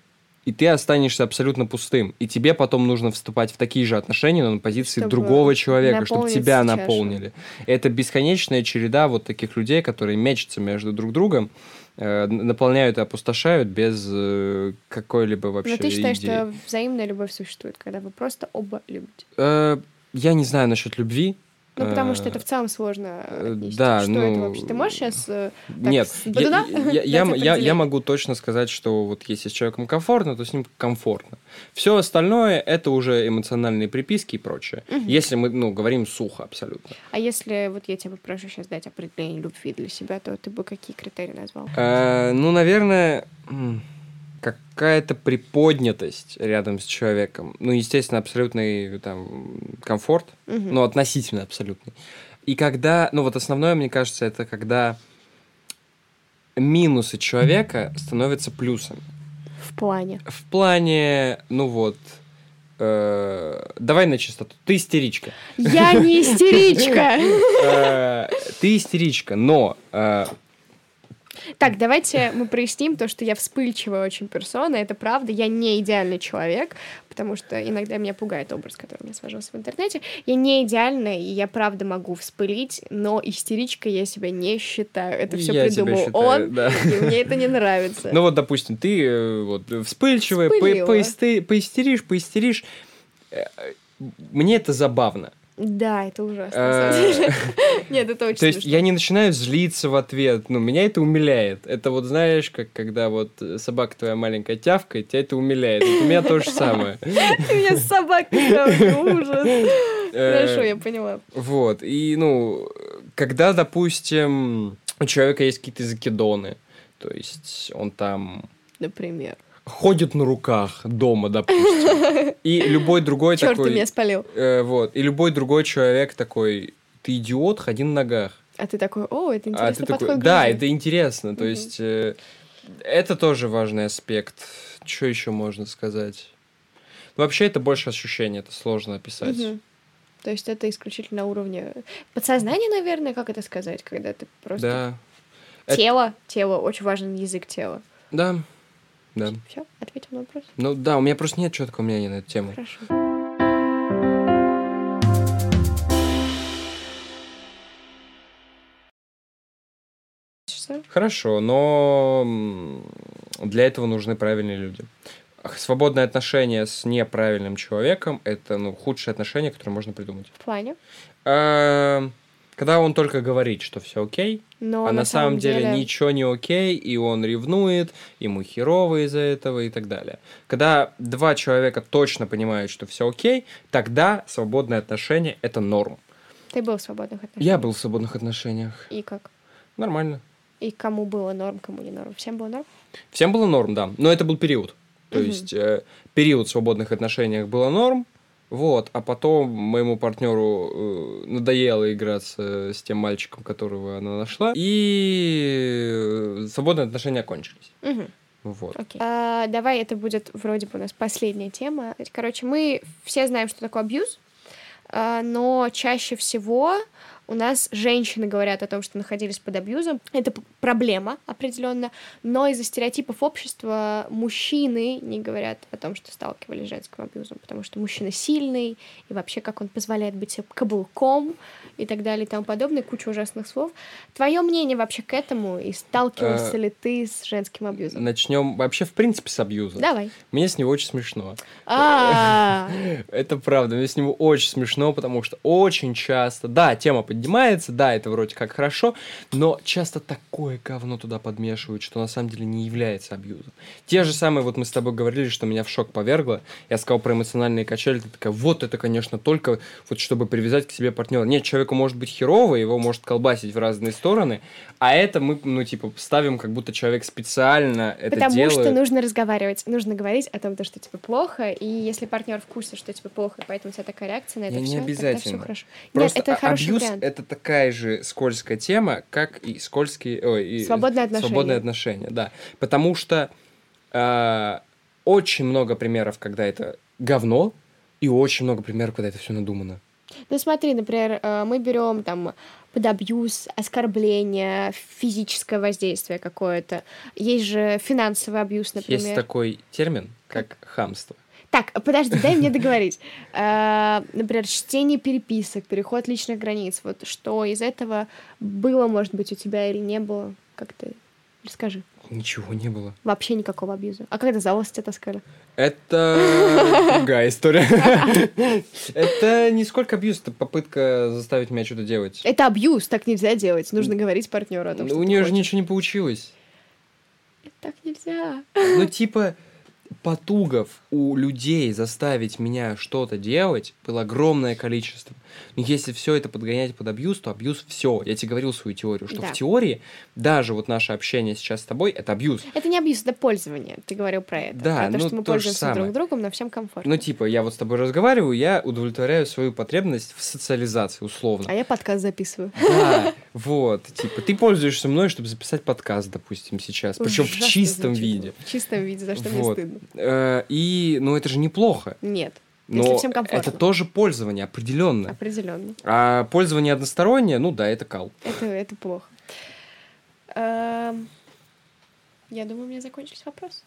[0.45, 2.13] И ты останешься абсолютно пустым.
[2.19, 6.05] И тебе потом нужно вступать в такие же отношения, но на позиции Чтобы другого человека,
[6.05, 6.65] чтобы тебя чашу.
[6.77, 7.33] наполнили.
[7.65, 11.49] Это бесконечная череда вот таких людей, которые мечутся между друг другом,
[11.97, 16.27] э, наполняют и опустошают без э, какой-либо вообще Но ты считаешь, идеи.
[16.27, 19.25] что взаимная любовь существует, когда вы просто оба любите?
[19.37, 19.77] Э,
[20.13, 21.35] Я не знаю насчет любви.
[21.77, 23.77] Ну, потому что Э, это в целом сложно э, отнести.
[23.77, 24.65] да, Что ну, это вообще?
[24.65, 25.29] Ты можешь сейчас...
[25.67, 29.85] Нет, с я, я- я- я- я- могу точно сказать, что вот если с человеком
[29.85, 31.37] комфортно, то с ним комфортно.
[31.73, 34.83] Все остальное это уже эмоциональные приписки и прочее.
[35.05, 36.95] Если мы ну, говорим сухо абсолютно.
[37.11, 40.63] А если вот я тебя попрошу сейчас дать определение любви для себя, то ты бы
[40.63, 41.67] какие критерии назвал?
[41.75, 43.27] Э, ну, наверное,
[44.53, 47.55] какая-то приподнятость рядом с человеком.
[47.59, 50.73] Ну, естественно, абсолютный там комфорт, Мгм.
[50.73, 51.93] ну, относительно абсолютный.
[52.45, 54.97] И когда, ну, вот основное, мне кажется, это когда
[56.55, 59.01] минусы человека становятся плюсами.
[59.61, 60.21] В плане.
[60.27, 61.97] В плане, ну вот,
[62.79, 64.55] э, давай на чистоту.
[64.65, 65.31] Ты истеричка.
[65.57, 67.17] Я не истеричка!
[67.65, 68.29] Э,
[68.61, 70.25] Ты истеричка, но э,
[71.57, 76.19] Так, давайте мы проясним то, что я вспыльчивая очень персона, это правда, я не идеальный
[76.19, 76.75] человек,
[77.09, 80.01] потому что иногда меня пугает образ, который у меня сложился в интернете.
[80.25, 85.19] Я не идеальная, и я правда могу вспылить, но истеричкой я себя не считаю.
[85.19, 86.69] Это все Я придумал считаю, он, да.
[86.83, 88.09] и мне это не нравится.
[88.11, 92.63] Ну вот, допустим, ты э, вот вспыльчивая, по- поистеришь, поистеришь.
[93.31, 93.45] Э,
[94.31, 95.31] Мне это забавно.
[95.57, 96.57] Да, это ужасно.
[96.57, 97.29] Э.
[97.89, 101.65] Нет, это очень То есть я не начинаю злиться в ответ, ну, меня это умиляет.
[101.65, 105.83] Это вот, знаешь, как когда вот э, собака твоя маленькая тявкает, тебя это умиляет.
[105.83, 106.97] У меня то же самое.
[107.01, 108.39] Ты меня с собакой
[108.93, 109.47] ужас.
[110.17, 111.19] Э, Хорошо, я поняла.
[111.33, 112.69] Вот, и, ну,
[113.15, 116.55] когда, допустим, у человека есть какие-то закидоны,
[116.99, 118.45] то есть он там
[118.79, 119.35] Например.
[119.65, 123.71] Ходит на руках дома, допустим, и любой другой Черт, ты такой...
[123.71, 124.25] меня спалил.
[124.35, 128.31] э, вот, и любой другой человек такой, ты идиот, ходи на ногах.
[128.57, 130.57] А ты такой, о, это а интересный ты такой, да, жизни».
[130.57, 132.15] это интересно, то есть э,
[132.81, 134.35] это тоже важный аспект.
[134.85, 136.29] Что еще можно сказать?
[137.17, 139.37] Вообще это больше ощущение, это сложно описать.
[139.37, 139.61] Мгм.
[140.21, 141.73] То есть это исключительно на уровне
[142.13, 144.93] подсознания, наверное, как это сказать, когда ты просто Да,
[145.65, 147.81] это- тело, тело, очень важен язык тела.
[148.11, 148.35] да,
[149.15, 149.33] да.
[149.47, 150.43] Все, ответил на вопрос.
[150.57, 152.51] Ну да, у меня просто нет четкого мнения на эту тему.
[152.51, 153.05] Хорошо.
[160.89, 162.81] Хорошо, но
[163.39, 164.83] для этого нужны правильные люди.
[165.57, 170.31] Свободное отношение с неправильным человеком– это ну, худшее отношение, которое можно придумать.
[170.33, 170.75] В плане?
[171.23, 172.09] А,
[172.55, 176.75] Когда он только говорит, что все окей, Но а на самом деле ничего не окей,
[176.75, 180.17] и он ревнует, ему херово из-за этого и так далее.
[180.47, 185.97] Когда два человека точно понимают, что все окей, тогда свободное отношение– это норм.
[186.51, 187.53] Ты был в свободных отношениях?
[187.53, 188.87] Я был в свободных отношениях.
[188.89, 189.29] И как?
[189.77, 190.19] Нормально.
[190.59, 192.13] И кому было норм, кому не норм?
[192.15, 192.65] Всем было норм?
[193.11, 193.91] Всем было норм, да.
[193.97, 194.73] Но это был период.
[195.09, 195.27] То Мгм.
[195.27, 195.83] есть э,
[196.15, 198.05] период в свободных отношениях было норм,
[198.55, 205.91] вот, а потом моему партнеру э, надоело играться с тем мальчиком, которого она нашла, и
[205.93, 207.71] э, свободные отношения окончились.
[207.81, 208.07] Мгм.
[208.43, 208.75] Вот.
[208.75, 209.01] Окей.
[209.03, 211.95] А, давай, это будет вроде бы у нас последняя тема.
[212.11, 214.19] Короче, мы все знаем, что такое абьюз,
[214.89, 216.75] а, но чаще всего
[217.27, 219.99] у нас женщины говорят о том, что находились под абьюзом.
[220.13, 221.91] Это проблема определенно,
[222.23, 227.63] но из-за стереотипов общества мужчины не говорят о том, что сталкивались с женским абьюзом, потому
[227.63, 228.77] что мужчина сильный,
[229.09, 231.35] и вообще как он позволяет быть себе каблуком
[231.77, 233.71] и так далее и тому подобное, куча ужасных слов.
[234.13, 238.03] Твое мнение вообще к этому, и сталкивался Э, ли ты с женским абьюзом?
[238.03, 239.79] Начнем вообще, в принципе, с абьюза.
[239.79, 240.09] Давай.
[240.31, 241.35] Мне с него очень смешно.
[241.65, 242.69] А,
[243.09, 247.95] Это правда, мне с него очень смешно, потому что очень часто, да, тема поднимается, да,
[247.95, 248.93] это вроде как хорошо,
[249.31, 253.53] но часто такое говно туда подмешивают, что на самом деле не является абьюзом.
[253.85, 256.99] Те же самые, вот мы с тобой говорили, что меня в шок повергло, я сказал
[256.99, 259.59] про эмоциональные качели, ты такая, вот это, конечно, только
[259.89, 261.23] вот чтобы привязать к себе партнера.
[261.23, 264.41] Нет, человеку может быть херово, его может колбасить в разные стороны,
[264.79, 268.53] а это мы, ну, типа, ставим, как будто человек специально это потому делает.
[268.53, 272.45] что нужно разговаривать, нужно говорить о том, то, что тебе плохо, и если партнер в
[272.45, 274.79] курсе, что тебе плохо, и поэтому у тебя такая реакция на это Не- не все,
[274.79, 275.19] обязательно.
[275.21, 275.65] все хорошо.
[275.93, 277.03] Просто Нет, это хороший абьюз вариант.
[277.05, 281.27] Это такая же скользкая тема, как и скользкие, ой, и Свободные отношения.
[281.27, 283.29] свободные отношения, да, потому что
[283.91, 284.63] а,
[285.03, 287.53] очень много примеров, когда это говно,
[288.01, 289.79] и очень много примеров, когда это все надумано.
[290.29, 292.33] Ну смотри, например, э, мы берем там
[292.73, 296.83] под абьюз, оскорбление, физическое воздействие какое-то.
[297.15, 299.01] Есть же финансовый абьюз, например.
[299.01, 301.15] Есть такой термин, как хамство.
[301.55, 302.99] Так, подожди, дай мне договорить.
[303.31, 306.81] Э, Например, чтение переписок, переход личных границ.
[306.83, 308.09] Вот что из этого
[308.41, 310.33] было, может быть, у тебя или не было?
[310.57, 310.91] Как ты
[311.45, 311.83] расскажи.
[312.09, 312.93] Ничего не было.
[313.05, 314.05] Вообще никакого абьюза.
[314.09, 315.21] А когда за волосы тебя таскали?
[315.55, 317.65] Это другая история.
[318.93, 322.19] Это не сколько абьюз, это попытка заставить меня что-то делать.
[322.25, 323.71] Это абьюз, так нельзя делать.
[323.71, 326.33] Нужно говорить партнеру о том, что У ты нее же ничего не получилось.
[327.61, 328.43] Так нельзя.
[328.55, 329.35] Ну, типа,
[330.03, 335.13] потугов у людей заставить меня что-то делать было огромное количество.
[335.57, 338.01] Но если все это подгонять под абьюз, то абьюз все.
[338.05, 339.27] Я тебе говорил свою теорию, что Да.
[339.27, 339.81] в теории
[340.15, 342.43] даже вот наше общение сейчас с тобой это абьюз.
[342.53, 343.77] Это не абьюз, это пользование.
[343.85, 344.57] Ты говорил про это.
[344.59, 346.89] Да, про то, ну, что мы то пользуемся друг другом, но всем комфортно.
[346.89, 351.47] Ну, типа, я вот с тобой разговариваю, я удовлетворяю свою потребность в социализации, условно.
[351.49, 352.51] А я подкаст записываю.
[352.61, 358.33] Да, вот, типа, ты пользуешься мной, чтобы записать подкаст, допустим, сейчас, причем в чистом виде.
[358.39, 359.79] В чистом виде, за что мне стыдно.
[359.95, 360.43] Э,
[360.93, 361.97] И, ну, это же неплохо.
[362.01, 362.33] Нет.
[362.67, 363.37] Если Но всем комфортно.
[363.37, 365.11] это тоже пользование, определенно.
[365.11, 365.75] Определенно.
[365.83, 368.11] А пользование одностороннее, ну да, это кал.
[368.23, 369.07] Это, это плохо.
[370.35, 371.07] Эм,
[372.31, 373.61] Я думаю, у меня закончились вопросы.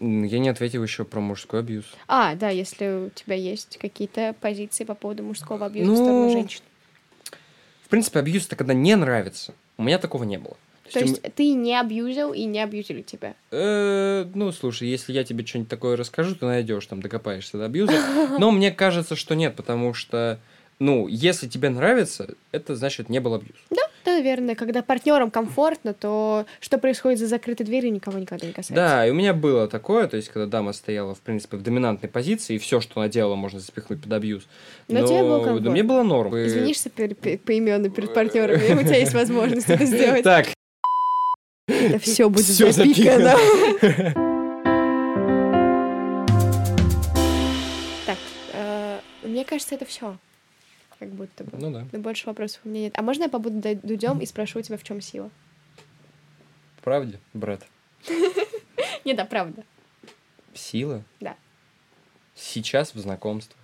[0.00, 1.84] Я не ответил еще про мужской абьюз.
[2.08, 6.30] А, да, если у тебя есть какие-то позиции по поводу мужского абьюза в Ну, сторону
[6.30, 6.62] женщин.
[7.84, 9.54] В принципе, абьюз это когда не нравится.
[9.76, 10.56] У меня такого не было.
[10.92, 13.34] То им- есть ты не абьюзил и не абьюзили тебя.
[13.50, 17.94] Э, ну, слушай, если я тебе что-нибудь такое расскажу, ты найдешь, там, докопаешься до абьюза.
[18.38, 20.38] Но мне кажется, что нет, потому что,
[20.78, 23.56] ну, если тебе нравится, это значит не был абьюз.
[23.70, 23.82] Да,
[24.12, 28.74] наверное, когда партнерам комфортно, то что происходит за закрытой дверью, никого никогда не касается.
[28.74, 32.10] Да, и у меня было такое, то есть, когда дама стояла, в принципе, в доминантной
[32.10, 34.46] позиции, и все, что она делала, можно запихнуть под абьюз.
[34.88, 35.70] Но тебе было да комфортно.
[35.70, 36.36] мне было норм.
[36.36, 40.22] Извинишься пер- пе- поименно перед партнерами, у тебя есть возможность это сделать.
[40.22, 40.48] Так,
[41.66, 43.34] Это все будет всё запикано.
[48.06, 48.18] Так,
[48.52, 50.18] э, мне кажется, это все.
[50.98, 51.58] Как будто бы.
[51.58, 52.94] ну да, Но больше вопросов у меня нет.
[52.96, 55.30] А можно я побуду дудем и спрошу у тебя, в чем сила?
[56.82, 57.66] правде, брат.
[59.06, 59.64] Не, да, правда.
[60.52, 61.02] Сила?
[61.18, 61.34] Да.
[62.34, 63.58] Сейчас в знакомствах.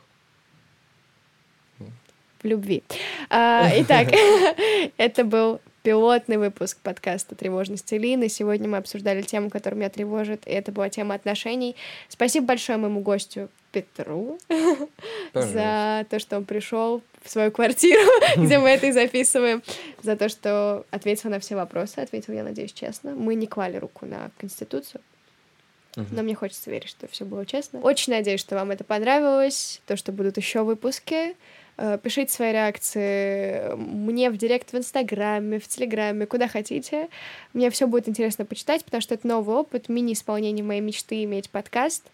[1.79, 2.83] В любви.
[3.29, 4.09] А, Итак,
[4.97, 8.29] это был пилотный выпуск подкаста «Тревожность Лины».
[8.29, 11.75] Сегодня мы обсуждали тему, которая меня тревожит, и это была тема отношений.
[12.09, 14.39] Спасибо большое моему гостю Петру
[15.33, 18.03] за то, что он пришел в свою квартиру,
[18.37, 19.63] где мы это и записываем,
[20.03, 23.13] за то, что ответил на все вопросы, ответил, я надеюсь, честно.
[23.15, 25.01] Мы не клали руку на Конституцию,
[25.97, 26.09] Мгм.
[26.13, 27.81] но мне хочется верить, что все было честно.
[27.81, 31.37] Очень надеюсь, что вам это понравилось, то, что будут еще выпуски.
[31.83, 37.09] Э, пишите свои реакции мне в директ в Инстаграме, в Телеграме, куда хотите.
[37.55, 42.05] Мне все будет интересно почитать, потому что это новый опыт, мини-исполнение моей мечты иметь подкаст.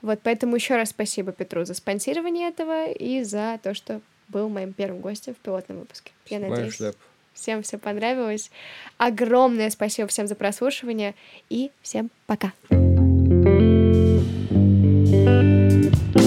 [0.00, 4.72] Вот поэтому еще раз спасибо Петру за спонсирование этого и за то, что был моим
[4.72, 6.12] первым гостем в пилотном выпуске.
[6.26, 6.94] Я Снимаю надеюсь, шляп.
[7.34, 8.52] всем все понравилось.
[8.96, 11.16] Огромное спасибо всем за прослушивание
[11.50, 12.52] и всем пока.
[15.18, 16.25] thank you